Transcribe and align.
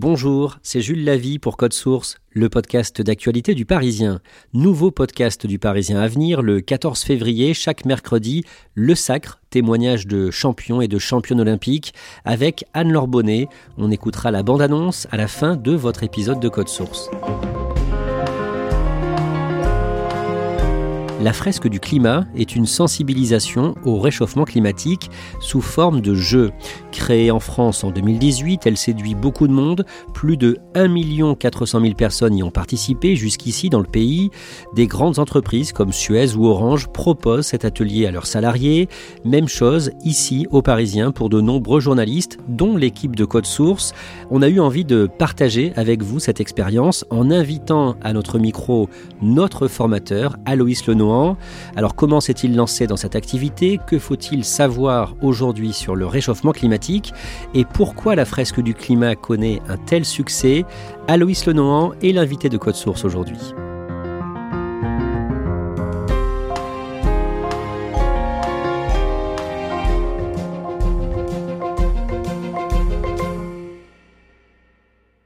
Bonjour, 0.00 0.58
c'est 0.62 0.80
Jules 0.80 1.04
Lavie 1.04 1.40
pour 1.40 1.56
Code 1.56 1.72
Source, 1.72 2.18
le 2.30 2.48
podcast 2.48 3.02
d'actualité 3.02 3.56
du 3.56 3.64
Parisien. 3.64 4.20
Nouveau 4.54 4.92
podcast 4.92 5.44
du 5.44 5.58
Parisien 5.58 6.00
à 6.00 6.06
venir 6.06 6.40
le 6.40 6.60
14 6.60 7.02
février, 7.02 7.52
chaque 7.52 7.84
mercredi, 7.84 8.44
Le 8.74 8.94
Sacre, 8.94 9.40
témoignage 9.50 10.06
de 10.06 10.30
champions 10.30 10.80
et 10.80 10.86
de 10.86 11.00
championnes 11.00 11.40
olympiques, 11.40 11.94
avec 12.24 12.64
Anne-Laure 12.74 13.08
Bonnet. 13.08 13.48
On 13.76 13.90
écoutera 13.90 14.30
la 14.30 14.44
bande-annonce 14.44 15.08
à 15.10 15.16
la 15.16 15.26
fin 15.26 15.56
de 15.56 15.72
votre 15.72 16.04
épisode 16.04 16.38
de 16.38 16.48
Code 16.48 16.68
Source. 16.68 17.10
La 21.20 21.32
fresque 21.32 21.66
du 21.66 21.80
climat 21.80 22.26
est 22.36 22.54
une 22.54 22.66
sensibilisation 22.66 23.74
au 23.84 23.98
réchauffement 23.98 24.44
climatique 24.44 25.10
sous 25.40 25.60
forme 25.60 26.00
de 26.00 26.14
jeu. 26.14 26.52
Créée 26.92 27.32
en 27.32 27.40
France 27.40 27.82
en 27.82 27.90
2018, 27.90 28.66
elle 28.66 28.76
séduit 28.76 29.16
beaucoup 29.16 29.48
de 29.48 29.52
monde. 29.52 29.84
Plus 30.14 30.36
de 30.36 30.58
1 30.76 31.34
400 31.34 31.80
000 31.80 31.94
personnes 31.94 32.36
y 32.36 32.44
ont 32.44 32.52
participé 32.52 33.16
jusqu'ici 33.16 33.68
dans 33.68 33.80
le 33.80 33.86
pays. 33.86 34.30
Des 34.76 34.86
grandes 34.86 35.18
entreprises 35.18 35.72
comme 35.72 35.92
Suez 35.92 36.36
ou 36.36 36.46
Orange 36.46 36.86
proposent 36.86 37.46
cet 37.46 37.64
atelier 37.64 38.06
à 38.06 38.12
leurs 38.12 38.26
salariés. 38.26 38.88
Même 39.24 39.48
chose 39.48 39.90
ici 40.04 40.46
au 40.52 40.62
Parisien 40.62 41.10
pour 41.10 41.30
de 41.30 41.40
nombreux 41.40 41.80
journalistes, 41.80 42.38
dont 42.46 42.76
l'équipe 42.76 43.16
de 43.16 43.24
Code 43.24 43.46
Source. 43.46 43.92
On 44.30 44.40
a 44.40 44.48
eu 44.48 44.60
envie 44.60 44.84
de 44.84 45.08
partager 45.18 45.72
avec 45.74 46.04
vous 46.04 46.20
cette 46.20 46.40
expérience 46.40 47.04
en 47.10 47.32
invitant 47.32 47.96
à 48.02 48.12
notre 48.12 48.38
micro 48.38 48.88
notre 49.20 49.66
formateur, 49.66 50.36
Aloïs 50.46 50.86
Lenoir 50.86 51.07
alors 51.76 51.94
comment 51.94 52.20
s'est-il 52.20 52.54
lancé 52.56 52.86
dans 52.86 52.96
cette 52.96 53.16
activité? 53.16 53.80
Que 53.86 53.98
faut-il 53.98 54.44
savoir 54.44 55.14
aujourd'hui 55.22 55.72
sur 55.72 55.96
le 55.96 56.06
réchauffement 56.06 56.52
climatique? 56.52 57.12
Et 57.54 57.64
pourquoi 57.64 58.14
la 58.14 58.24
fresque 58.24 58.60
du 58.60 58.74
climat 58.74 59.14
connaît 59.14 59.60
un 59.68 59.76
tel 59.76 60.04
succès? 60.04 60.64
Aloïs 61.06 61.46
Lenohan 61.46 61.92
est 62.02 62.12
l'invité 62.12 62.48
de 62.48 62.58
Code 62.58 62.74
Source 62.74 63.04
aujourd'hui. 63.04 63.38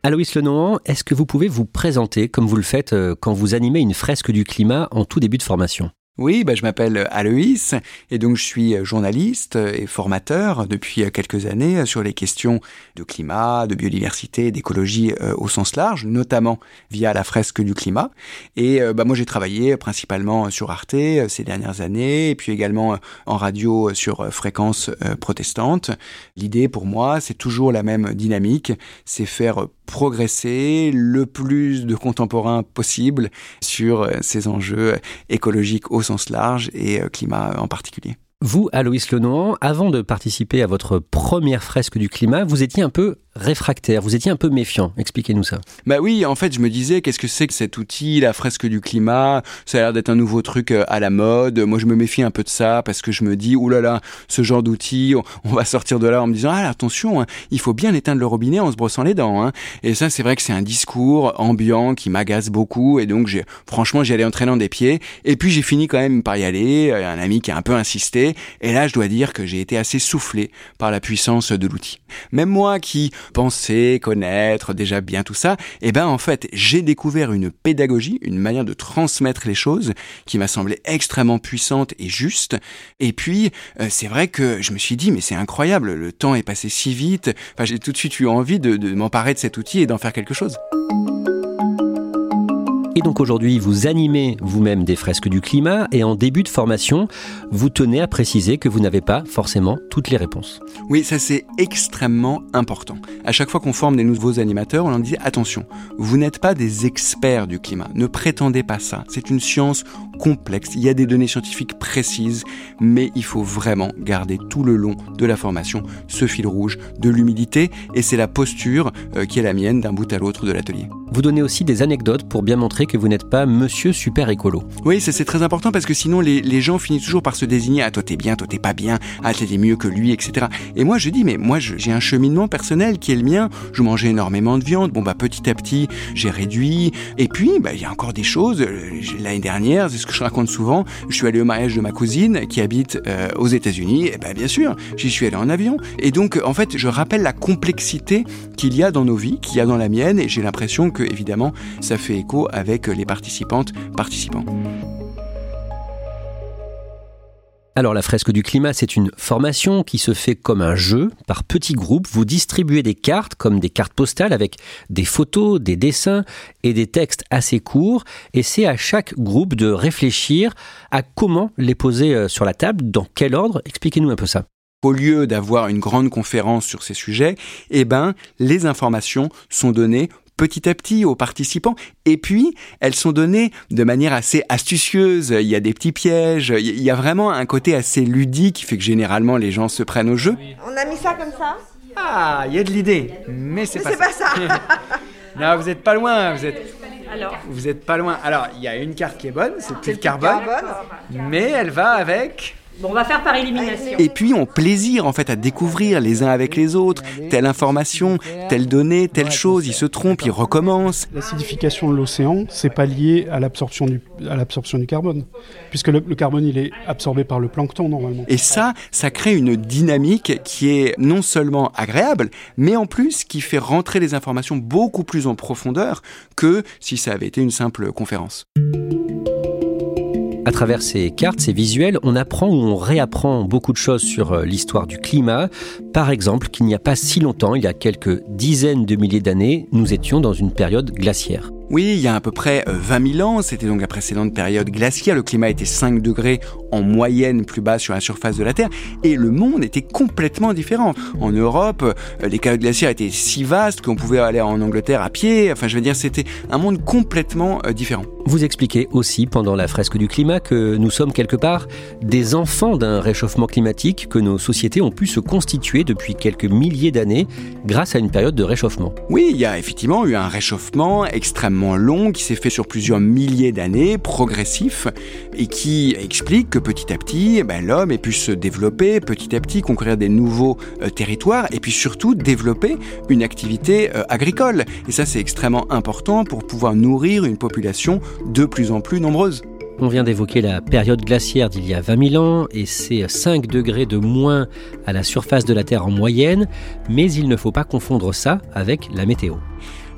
Aloïs 0.05 0.35
Lenohan, 0.35 0.81
est-ce 0.85 1.05
que 1.05 1.15
vous 1.15 1.27
pouvez 1.27 1.47
vous 1.47 1.65
présenter 1.65 2.29
comme 2.29 2.49
vous 2.49 2.57
le 2.57 2.63
faites 2.63 2.93
euh, 2.93 3.15
quand 3.15 3.33
vous 3.33 3.55
animez 3.55 3.79
une 3.79 3.95
fresque 3.95 4.33
du 4.33 4.43
climat 4.43 4.89
en 4.91 5.05
tout 5.05 5.21
début 5.21 5.39
de 5.39 5.45
formation? 5.45 5.93
Oui, 6.19 6.45
bah, 6.45 6.55
je 6.55 6.61
m'appelle 6.61 7.09
Aloïs 7.11 7.75
et 8.11 8.19
donc 8.19 8.37
je 8.37 8.43
suis 8.43 8.77
journaliste 8.85 9.57
et 9.57 9.87
formateur 9.87 10.67
depuis 10.67 11.11
quelques 11.11 11.47
années 11.47 11.87
sur 11.87 12.03
les 12.03 12.13
questions 12.13 12.61
de 12.97 13.03
climat, 13.03 13.67
de 13.67 13.75
biodiversité, 13.75 14.51
d'écologie 14.51 15.15
euh, 15.23 15.33
au 15.39 15.49
sens 15.49 15.75
large, 15.75 16.05
notamment 16.05 16.61
via 16.91 17.15
la 17.15 17.25
fresque 17.25 17.63
du 17.63 17.73
climat. 17.73 18.11
Et 18.57 18.83
euh, 18.83 18.93
bah, 18.93 19.05
moi 19.05 19.17
j'ai 19.17 19.25
travaillé 19.25 19.79
principalement 19.79 20.51
sur 20.51 20.71
Arte 20.71 20.93
euh, 20.93 21.29
ces 21.29 21.45
dernières 21.45 21.81
années 21.81 22.29
et 22.29 22.35
puis 22.35 22.53
également 22.53 22.99
en 23.25 23.39
radio 23.39 23.95
sur 23.95 24.31
fréquence 24.31 24.91
protestante. 25.19 25.93
L'idée 26.37 26.69
pour 26.69 26.85
moi 26.85 27.21
c'est 27.21 27.33
toujours 27.33 27.73
la 27.73 27.83
même 27.83 28.13
dynamique, 28.13 28.75
c'est 29.07 29.25
faire 29.25 29.67
progresser 29.87 30.91
le 30.93 31.25
plus 31.25 31.87
de 31.87 31.95
contemporains 31.95 32.63
possible 32.63 33.31
sur 33.63 34.09
ces 34.21 34.47
enjeux 34.47 34.97
écologiques 35.29 35.91
au 35.91 36.02
sens 36.03 36.29
large 36.29 36.71
et 36.75 37.01
euh, 37.01 37.09
climat 37.09 37.59
en 37.59 37.69
particulier. 37.69 38.17
Vous, 38.45 38.69
Aloïs 38.73 39.13
Lenoir, 39.13 39.57
avant 39.61 39.91
de 39.91 40.03
participer 40.03 40.63
à 40.63 40.67
votre 40.67 40.99
première 40.99 41.63
fresque 41.63 41.97
du 41.97 42.09
climat, 42.09 42.43
vous 42.43 42.65
étiez 42.65 42.83
un 42.83 42.91
peu 42.91 43.19
réfractaire, 43.35 44.03
vous 44.03 44.15
étiez 44.15 44.31
un 44.31 44.37
peu 44.37 44.51
méfiant. 44.51 44.93
Expliquez-nous 44.99 45.45
ça. 45.45 45.61
Bah 45.87 45.99
oui, 46.01 46.27
en 46.27 46.35
fait, 46.35 46.53
je 46.53 46.61
me 46.61 46.69
disais, 46.69 47.01
qu'est-ce 47.01 47.19
que 47.19 47.29
c'est 47.29 47.47
que 47.47 47.55
cet 47.55 47.79
outil, 47.79 48.21
la 48.21 48.33
fresque 48.33 48.67
du 48.67 48.81
climat? 48.81 49.43
Ça 49.65 49.79
a 49.79 49.81
l'air 49.81 49.93
d'être 49.93 50.11
un 50.11 50.17
nouveau 50.17 50.43
truc 50.43 50.71
euh, 50.71 50.85
à 50.89 51.01
la 51.01 51.09
mode. 51.09 51.59
Moi, 51.61 51.79
je 51.79 51.87
me 51.87 51.95
méfie 51.95 52.23
un 52.23 52.31
peu 52.31 52.43
de 52.43 52.49
ça 52.49 52.83
parce 52.85 53.01
que 53.01 53.11
je 53.13 53.25
me 53.25 53.37
dis, 53.37 53.57
oulala, 53.57 53.81
là 53.81 53.93
là, 53.95 54.01
ce 54.29 54.43
genre 54.43 54.63
d'outil, 54.63 55.15
on 55.45 55.51
va 55.51 55.65
sortir 55.65 55.99
de 55.99 56.09
là 56.09 56.23
en 56.23 56.27
me 56.27 56.35
disant, 56.35 56.51
ah 56.53 56.69
attention, 56.69 57.23
hein, 57.23 57.27
il 57.51 57.61
faut 57.61 57.73
bien 57.73 57.95
éteindre 57.95 58.21
le 58.21 58.27
robinet 58.27 58.61
en 58.61 58.71
se 58.71 58.77
brossant 58.77 59.03
les 59.03 59.15
dents. 59.15 59.43
Hein. 59.43 59.53
Et 59.83 59.95
ça, 59.95 60.11
c'est 60.11 60.23
vrai 60.23 60.37
que 60.37 60.43
c'est 60.43 60.53
un 60.53 60.63
discours 60.63 61.33
ambiant 61.39 61.95
qui 61.95 62.11
m'agace 62.11 62.51
beaucoup. 62.51 62.99
Et 62.99 63.07
donc, 63.07 63.31
franchement, 63.67 64.03
j'y 64.03 64.13
allais 64.13 64.25
en 64.25 64.31
traînant 64.31 64.57
des 64.57 64.69
pieds. 64.69 65.01
Et 65.25 65.37
puis, 65.37 65.51
j'ai 65.51 65.63
fini 65.63 65.87
quand 65.87 65.99
même 65.99 66.23
par 66.23 66.37
y 66.37 66.45
aller. 66.45 66.93
Un 66.93 67.19
ami 67.19 67.41
qui 67.41 67.51
a 67.51 67.57
un 67.57 67.63
peu 67.63 67.75
insisté. 67.75 68.32
Et 68.61 68.73
là, 68.73 68.89
je 68.89 68.93
dois 68.93 69.09
dire 69.09 69.33
que 69.33 69.47
j'ai 69.47 69.61
été 69.61 69.77
assez 69.77 69.99
soufflé 69.99 70.51
par 70.79 70.91
la 70.91 71.01
puissance 71.01 71.53
de 71.53 71.67
l'outil. 71.67 72.01
Même 72.31 72.49
moi 72.49 72.81
qui 72.81 73.13
penser, 73.33 74.01
connaître 74.03 74.75
déjà 74.75 75.01
bien 75.01 75.23
tout 75.23 75.35
ça, 75.35 75.57
eh 75.81 75.93
ben 75.93 76.07
en 76.07 76.19
fait 76.19 76.49
j'ai 76.53 76.83
découvert 76.83 77.33
une 77.33 77.51
pédagogie, 77.51 78.19
une 78.23 78.39
manière 78.39 78.65
de 78.65 78.75
transmettre 78.75 79.47
les 79.47 79.55
choses 79.55 79.93
qui 80.27 80.39
m'a 80.39 80.49
semblé 80.49 80.81
extrêmement 80.85 81.39
puissante 81.39 81.95
et 81.99 82.09
juste. 82.09 82.57
Et 83.01 83.13
puis 83.13 83.51
euh, 83.81 83.87
c'est 83.91 84.09
vrai 84.09 84.29
que 84.29 84.61
je 84.61 84.73
me 84.73 84.79
suis 84.79 84.97
dit 84.97 85.11
mais 85.11 85.21
c'est 85.21 85.35
incroyable, 85.35 85.95
le 85.95 86.13
temps 86.13 86.35
est 86.35 86.43
passé 86.43 86.69
si 86.69 86.95
vite. 86.95 87.31
Enfin 87.55 87.65
j'ai 87.65 87.79
tout 87.79 87.93
de 87.93 87.97
suite 87.97 88.19
eu 88.21 88.27
envie 88.27 88.61
de 88.61 88.95
m'emparer 88.95 89.35
de 89.35 89.39
cet 89.39 89.57
outil 89.57 89.81
et 89.81 89.87
d'en 89.87 89.99
faire 89.99 90.13
quelque 90.13 90.35
chose. 90.35 90.57
Et 93.03 93.05
donc 93.05 93.19
aujourd'hui, 93.19 93.59
vous 93.59 93.89
animez 93.89 94.37
vous-même 94.41 94.85
des 94.85 94.95
fresques 94.95 95.29
du 95.29 95.41
climat 95.41 95.89
et 95.91 96.05
en 96.05 96.15
début 96.15 96.45
de 96.45 96.49
formation, 96.49 97.09
vous 97.51 97.69
tenez 97.69 98.01
à 98.01 98.07
préciser 98.07 98.59
que 98.59 98.69
vous 98.69 98.79
n'avez 98.79 99.01
pas 99.01 99.25
forcément 99.27 99.77
toutes 99.91 100.09
les 100.09 100.17
réponses. 100.17 100.61
Oui, 100.89 101.03
ça 101.03 101.19
c'est 101.19 101.45
extrêmement 101.59 102.43
important. 102.53 102.95
À 103.25 103.33
chaque 103.33 103.51
fois 103.51 103.59
qu'on 103.59 103.73
forme 103.73 103.97
des 103.97 104.05
nouveaux 104.05 104.39
animateurs, 104.39 104.85
on 104.85 104.91
leur 104.91 105.01
dit 105.01 105.17
attention, 105.17 105.67
vous 105.99 106.17
n'êtes 106.17 106.39
pas 106.39 106.55
des 106.55 106.87
experts 106.87 107.49
du 107.49 107.59
climat, 107.59 107.89
ne 107.93 108.07
prétendez 108.07 108.63
pas 108.63 108.79
ça. 108.79 109.03
C'est 109.09 109.31
une 109.31 109.41
science 109.41 109.83
complexe, 110.21 110.71
il 110.77 110.83
y 110.83 110.89
a 110.89 110.95
des 110.95 111.07
données 111.07 111.27
scientifiques 111.27 111.81
précises, 111.81 112.45
mais 112.79 113.11
il 113.17 113.25
faut 113.25 113.43
vraiment 113.43 113.91
garder 113.99 114.39
tout 114.49 114.63
le 114.63 114.77
long 114.77 114.95
de 115.19 115.27
la 115.27 115.37
formation 115.37 115.83
ce 116.07 116.29
fil 116.29 116.47
rouge 116.47 116.79
de 117.01 117.11
l'humidité 117.11 117.73
et 117.95 118.03
c'est 118.03 118.17
la 118.17 118.29
posture 118.29 118.93
euh, 119.17 119.25
qui 119.25 119.41
est 119.41 119.43
la 119.43 119.55
mienne 119.55 119.81
d'un 119.81 119.93
bout 119.93 120.13
à 120.13 120.19
l'autre 120.19 120.47
de 120.47 120.53
l'atelier. 120.53 120.87
Vous 121.13 121.21
donnez 121.21 121.43
aussi 121.43 121.65
des 121.65 121.83
anecdotes 121.83 122.27
pour 122.27 122.43
bien 122.43 122.57
montrer 122.57 122.87
que 122.87 122.92
vous 122.97 123.09
n'êtes 123.09 123.29
pas 123.29 123.47
monsieur 123.47 123.93
super 123.93 124.29
écolo. 124.31 124.63
Oui, 124.85 125.01
ça 125.01 125.13
c'est 125.13 125.25
très 125.25 125.43
important 125.43 125.73
parce 125.73 125.87
que 125.87 125.95
sinon 125.95 126.21
les, 126.21 126.61
gens 126.61 126.79
finissent 126.79 127.05
toujours 127.05 127.23
par 127.23 127.35
se 127.35 127.45
désigner 127.45 127.83
ah 127.83 127.91
toi 127.91 128.03
t'es 128.03 128.17
bien, 128.17 128.37
toi 128.37 128.47
t'es 128.47 128.59
pas 128.59 128.73
bien, 128.73 128.99
ah 129.25 129.33
t'es 129.33 129.59
mieux 129.59 129.77
que 129.77 129.89
lui, 129.89 130.13
etc. 130.13 130.47
Et 130.77 130.85
moi 130.85 130.99
je 130.99 131.11
dis 131.11 131.25
mais 131.25 131.37
moi 131.37 131.59
j'ai 131.59 131.93
un 131.93 132.01
cheminement 132.01 132.49
personnel 132.49 132.99
qui 132.99 133.13
est 133.13 133.17
le 133.17 133.23
mien. 133.23 133.49
Je 133.73 133.83
mangeais 133.83 134.09
énormément 134.09 134.59
de 134.59 134.65
viande, 134.65 134.93
bon 134.93 135.03
bah 135.03 135.15
petit 135.15 135.49
à 135.49 135.55
petit 135.55 135.89
j'ai 136.15 136.31
réduit. 136.31 136.93
Et 137.19 137.29
puis 137.29 137.59
bah 137.61 137.73
il 137.75 137.81
y 137.81 137.85
a 137.85 137.91
encore 137.91 138.13
des 138.13 138.23
choses. 138.23 138.61
Euh, 138.63 138.91
l'année 139.21 139.41
dernière, 139.41 139.91
c'est 139.91 139.99
ce 139.99 140.07
que 140.07 140.13
je 140.13 140.23
raconte 140.23 140.49
souvent. 140.49 140.85
Je 141.09 141.15
suis 141.17 141.27
allé 141.27 141.41
au 141.41 141.45
mariage 141.45 141.75
de 141.75 141.81
ma 141.81 141.93
cousine 141.93 142.47
qui 142.47 142.61
habite 142.61 143.01
euh, 143.07 143.29
aux 143.37 143.49
États-Unis. 143.49 144.09
Et 144.09 144.19
ben 144.19 144.35
bien 144.35 144.49
sûr, 144.49 144.77
j'y 144.97 145.11
suis 145.11 145.27
allé 145.27 145.37
en 145.37 145.49
avion. 145.49 145.77
Et 145.99 146.11
donc 146.11 146.41
en 146.45 146.55
fait 146.55 146.77
je 146.77 146.89
rappelle 146.89 147.23
la 147.23 147.33
complexité 147.33 148.25
qu'il 148.57 148.77
y 148.77 148.83
a 148.83 148.91
dans 148.91 149.05
nos 149.05 149.17
vies, 149.17 149.39
qu'il 149.41 149.57
y 149.57 149.61
a 149.61 149.67
dans 149.67 149.77
la 149.77 149.89
mienne. 149.89 150.19
Et 150.19 150.29
j'ai 150.29 150.43
l'impression 150.43 150.91
que 150.91 151.03
évidemment 151.03 151.53
ça 151.81 151.97
fait 151.97 152.17
écho 152.17 152.49
avec 152.53 152.82
les 152.91 153.07
participantes, 153.07 153.73
participants. 153.97 154.45
Alors 157.75 157.95
la 157.95 158.03
fresque 158.03 158.33
du 158.33 158.43
climat, 158.43 158.75
c'est 158.75 158.97
une 158.97 159.11
formation 159.17 159.83
qui 159.83 159.97
se 159.97 160.13
fait 160.13 160.35
comme 160.35 160.61
un 160.61 160.75
jeu, 160.75 161.11
par 161.27 161.43
petits 161.43 161.73
groupes. 161.73 162.07
Vous 162.07 162.27
distribuez 162.27 162.83
des 162.83 162.95
cartes 162.95 163.35
comme 163.35 163.61
des 163.61 163.71
cartes 163.71 163.95
postales 163.95 164.35
avec 164.35 164.57
des 164.91 165.07
photos, 165.07 165.59
des 165.59 165.77
dessins 165.77 166.25
et 166.65 166.75
des 166.75 166.87
textes 166.87 167.25
assez 167.31 167.61
courts. 167.61 168.05
Et 168.35 168.43
c'est 168.43 168.67
à 168.67 168.77
chaque 168.77 169.15
groupe 169.15 169.55
de 169.55 169.71
réfléchir 169.71 170.53
à 170.91 171.01
comment 171.01 171.51
les 171.57 171.75
poser 171.75 172.15
euh, 172.15 172.29
sur 172.29 172.45
la 172.45 172.53
table, 172.53 172.91
dans 172.91 173.07
quel 173.15 173.35
ordre. 173.35 173.63
Expliquez-nous 173.65 174.11
un 174.11 174.17
peu 174.17 174.27
ça. 174.27 174.45
Au 174.85 174.93
lieu 174.93 175.27
d'avoir 175.27 175.69
une 175.69 175.79
grande 175.79 176.11
conférence 176.11 176.67
sur 176.67 176.83
ces 176.83 176.93
sujets, 176.93 177.37
eh 177.71 177.85
ben, 177.87 178.15
les 178.39 178.67
informations 178.67 179.31
sont 179.49 179.71
données 179.71 180.11
petit 180.43 180.69
à 180.69 180.75
petit 180.75 181.05
aux 181.05 181.15
participants. 181.15 181.77
Et 182.05 182.17
puis, 182.17 182.57
elles 182.81 182.97
sont 182.97 183.13
données 183.13 183.53
de 183.71 183.85
manière 183.85 184.13
assez 184.13 184.43
astucieuse. 184.49 185.31
Il 185.31 185.47
y 185.47 185.55
a 185.55 185.61
des 185.61 185.73
petits 185.73 185.93
pièges. 185.93 186.53
Il 186.59 186.83
y 186.83 186.91
a 186.91 186.97
vraiment 186.97 187.31
un 187.31 187.47
côté 187.47 187.77
assez 187.77 188.01
ludique 188.01 188.57
qui 188.57 188.65
fait 188.65 188.77
que 188.77 188.83
généralement 188.83 189.37
les 189.37 189.53
gens 189.53 189.69
se 189.69 189.85
prennent 189.85 190.11
au 190.11 190.17
jeu. 190.17 190.37
On 190.67 190.77
a 190.77 190.85
mis 190.85 190.97
ça 190.97 191.15
comme 191.15 191.31
ça? 191.31 191.59
Ah, 191.95 192.45
il 192.49 192.57
y 192.57 192.59
a 192.59 192.65
de 192.65 192.73
l'idée, 192.73 193.13
mais 193.29 193.67
c'est 193.67 193.85
pas, 193.85 193.97
pas 193.97 194.11
ça. 194.11 194.35
non, 195.39 195.57
vous 195.59 195.69
êtes 195.69 195.85
pas 195.85 195.95
loin, 195.95 196.35
vous 196.35 196.45
êtes. 196.45 196.75
Alors, 197.13 197.39
Vous 197.49 197.69
êtes 197.69 197.85
pas 197.87 197.97
loin. 197.97 198.19
Alors, 198.25 198.49
il 198.57 198.63
y 198.63 198.69
a 198.69 198.75
une 198.77 198.97
carte 198.97 199.19
qui 199.19 199.29
est 199.29 199.33
bonne, 199.33 199.53
c'est 199.61 199.77
plus 199.77 199.93
le 199.93 199.99
carbone, 199.99 200.41
carbone. 200.45 201.29
mais 201.29 201.51
elle 201.51 201.71
va 201.71 201.91
avec. 201.91 202.57
Bon, 202.81 202.89
on 202.91 202.93
va 202.93 203.05
faire 203.05 203.23
par 203.23 203.35
élimination. 203.37 203.99
Et 203.99 204.09
puis 204.09 204.35
on 204.35 204.47
plaisir 204.47 205.07
en 205.07 205.13
fait 205.13 205.31
à 205.31 205.37
découvrir 205.37 206.01
les 206.01 206.23
uns 206.23 206.29
avec 206.29 206.57
les 206.57 206.77
autres 206.77 207.03
telle 207.31 207.47
information, 207.47 208.19
telle 208.49 208.67
donnée, 208.67 209.09
telle 209.09 209.31
chose. 209.31 209.67
Ils 209.67 209.73
se 209.73 209.87
trompent, 209.87 210.23
ils 210.23 210.31
recommencent. 210.31 211.09
L'acidification 211.15 211.91
de 211.91 211.97
l'océan, 211.97 212.45
c'est 212.49 212.75
pas 212.75 212.87
lié 212.87 213.27
à 213.31 213.41
l'absorption 213.41 213.87
du, 213.87 214.01
à 214.29 214.37
l'absorption 214.37 214.79
du 214.79 214.87
carbone, 214.87 215.25
puisque 215.71 215.89
le, 215.89 216.03
le 216.07 216.15
carbone 216.15 216.47
il 216.47 216.59
est 216.59 216.71
absorbé 216.87 217.25
par 217.25 217.41
le 217.41 217.49
plancton 217.49 217.89
normalement. 217.89 218.25
Et 218.29 218.39
ça, 218.39 218.75
ça 218.91 219.11
crée 219.11 219.35
une 219.35 219.57
dynamique 219.57 220.41
qui 220.45 220.71
est 220.71 220.95
non 220.99 221.23
seulement 221.23 221.73
agréable, 221.75 222.31
mais 222.57 222.77
en 222.77 222.87
plus 222.87 223.25
qui 223.25 223.41
fait 223.41 223.59
rentrer 223.59 224.01
les 224.01 224.15
informations 224.15 224.57
beaucoup 224.57 225.05
plus 225.05 225.27
en 225.27 225.35
profondeur 225.35 226.03
que 226.37 226.63
si 226.81 226.97
ça 226.97 227.13
avait 227.13 227.27
été 227.27 227.41
une 227.41 227.51
simple 227.51 227.93
conférence. 227.93 228.47
À 230.45 230.51
travers 230.51 230.83
ces 230.83 231.13
cartes, 231.13 231.39
ces 231.39 231.53
visuels, 231.53 231.99
on 232.03 232.17
apprend 232.17 232.49
ou 232.49 232.55
on 232.55 232.75
réapprend 232.75 233.45
beaucoup 233.45 233.73
de 233.73 233.77
choses 233.77 234.03
sur 234.03 234.33
euh, 234.33 234.45
l'histoire 234.45 234.89
du 234.89 234.99
climat. 234.99 235.49
Par 235.93 236.11
exemple, 236.11 236.49
qu'il 236.49 236.67
n'y 236.67 236.75
a 236.75 236.81
pas 236.81 236.97
si 236.97 237.21
longtemps, 237.21 237.55
il 237.55 237.63
y 237.63 237.69
a 237.69 237.73
quelques 237.73 238.25
dizaines 238.29 238.85
de 238.85 238.97
milliers 238.97 239.21
d'années, 239.21 239.69
nous 239.71 239.95
étions 239.95 240.21
dans 240.21 240.33
une 240.33 240.51
période 240.51 240.91
glaciaire. 240.91 241.53
Oui, 241.73 241.95
il 241.95 242.01
y 242.01 242.07
a 242.07 242.15
à 242.15 242.21
peu 242.21 242.33
près 242.33 242.65
euh, 242.69 242.73
20 242.75 243.15
000 243.15 243.27
ans, 243.27 243.41
c'était 243.41 243.65
donc 243.65 243.81
la 243.81 243.87
précédente 243.87 244.35
période 244.35 244.69
glaciaire, 244.69 245.15
le 245.15 245.23
climat 245.23 245.49
était 245.49 245.65
5 245.65 246.03
degrés 246.03 246.39
en 246.71 246.83
moyenne 246.83 247.47
plus 247.47 247.63
bas 247.63 247.79
sur 247.79 247.95
la 247.95 248.01
surface 248.01 248.37
de 248.37 248.45
la 248.45 248.53
Terre, 248.53 248.69
et 249.03 249.17
le 249.17 249.31
monde 249.31 249.65
était 249.65 249.81
complètement 249.81 250.53
différent. 250.53 250.93
En 251.19 251.33
Europe, 251.33 251.83
euh, 251.83 252.29
les 252.29 252.39
périodes 252.39 252.61
glaciaires 252.61 252.91
étaient 252.91 253.09
si 253.09 253.43
vastes 253.43 253.81
qu'on 253.81 253.97
pouvait 253.97 254.19
aller 254.19 254.43
en 254.43 254.61
Angleterre 254.61 255.01
à 255.01 255.09
pied, 255.09 255.51
enfin 255.51 255.67
je 255.67 255.77
veux 255.77 255.81
dire, 255.81 255.97
c'était 255.97 256.25
un 256.51 256.59
monde 256.59 256.85
complètement 256.85 257.61
euh, 257.65 257.73
différent. 257.73 258.05
Vous 258.27 258.45
expliquez 258.45 258.87
aussi 258.93 259.27
pendant 259.27 259.57
la 259.57 259.67
fresque 259.67 259.97
du 259.97 260.09
climat 260.09 260.41
que 260.41 260.77
nous 260.77 260.91
sommes 260.91 261.13
quelque 261.13 261.37
part 261.37 261.67
des 262.03 262.35
enfants 262.35 262.77
d'un 262.77 263.01
réchauffement 263.01 263.47
climatique 263.47 264.09
que 264.11 264.19
nos 264.19 264.39
sociétés 264.39 264.81
ont 264.81 264.93
pu 264.93 265.07
se 265.07 265.21
constituer 265.21 265.85
depuis 265.85 266.15
quelques 266.15 266.45
milliers 266.45 266.93
d'années 266.93 267.27
grâce 267.67 267.97
à 267.97 267.99
une 267.99 268.11
période 268.11 268.35
de 268.35 268.45
réchauffement. 268.45 268.95
Oui, 269.09 269.29
il 269.31 269.39
y 269.39 269.45
a 269.45 269.59
effectivement 269.59 270.07
eu 270.07 270.15
un 270.15 270.29
réchauffement 270.29 271.05
extrêmement 271.07 271.62
long 271.63 272.13
qui 272.13 272.23
s'est 272.23 272.35
fait 272.35 272.51
sur 272.51 272.67
plusieurs 272.67 273.01
milliers 273.01 273.53
d'années, 273.53 273.99
progressif, 273.99 274.87
et 275.37 275.47
qui 275.47 275.97
explique 275.99 276.51
que 276.51 276.59
petit 276.59 276.93
à 276.93 276.99
petit, 276.99 277.39
eh 277.39 277.45
ben, 277.45 277.65
l'homme 277.65 277.93
ait 277.93 277.99
pu 277.99 278.13
se 278.13 278.33
développer, 278.33 279.01
petit 279.01 279.35
à 279.35 279.41
petit 279.41 279.63
conquérir 279.63 279.97
des 279.97 280.09
nouveaux 280.09 280.59
euh, 280.83 280.91
territoires, 280.91 281.47
et 281.53 281.61
puis 281.61 281.73
surtout 281.73 282.15
développer 282.15 282.77
une 283.09 283.23
activité 283.23 283.91
euh, 283.95 284.03
agricole. 284.09 284.65
Et 284.89 284.93
ça, 284.93 285.07
c'est 285.07 285.21
extrêmement 285.21 285.71
important 285.71 286.25
pour 286.25 286.47
pouvoir 286.47 286.75
nourrir 286.75 287.25
une 287.25 287.39
population 287.39 288.01
de 288.27 288.45
plus 288.45 288.73
en 288.73 288.81
plus 288.81 289.01
nombreuse. 289.01 289.43
On 289.79 289.89
vient 289.89 290.05
d'évoquer 290.05 290.43
la 290.43 290.61
période 290.61 291.03
glaciaire 291.03 291.49
d'il 291.49 291.67
y 291.67 291.75
a 291.75 291.81
20 291.81 292.11
000 292.11 292.23
ans 292.23 292.47
et 292.51 292.67
c'est 292.67 293.09
5 293.09 293.47
degrés 293.47 293.87
de 293.87 293.97
moins 293.97 294.47
à 294.87 294.93
la 294.93 295.03
surface 295.03 295.45
de 295.45 295.55
la 295.55 295.65
Terre 295.65 295.87
en 295.87 295.91
moyenne, 295.91 296.47
mais 296.89 297.11
il 297.11 297.27
ne 297.29 297.37
faut 297.37 297.53
pas 297.53 297.65
confondre 297.65 298.15
ça 298.15 298.41
avec 298.55 298.89
la 298.95 299.07
météo. 299.07 299.37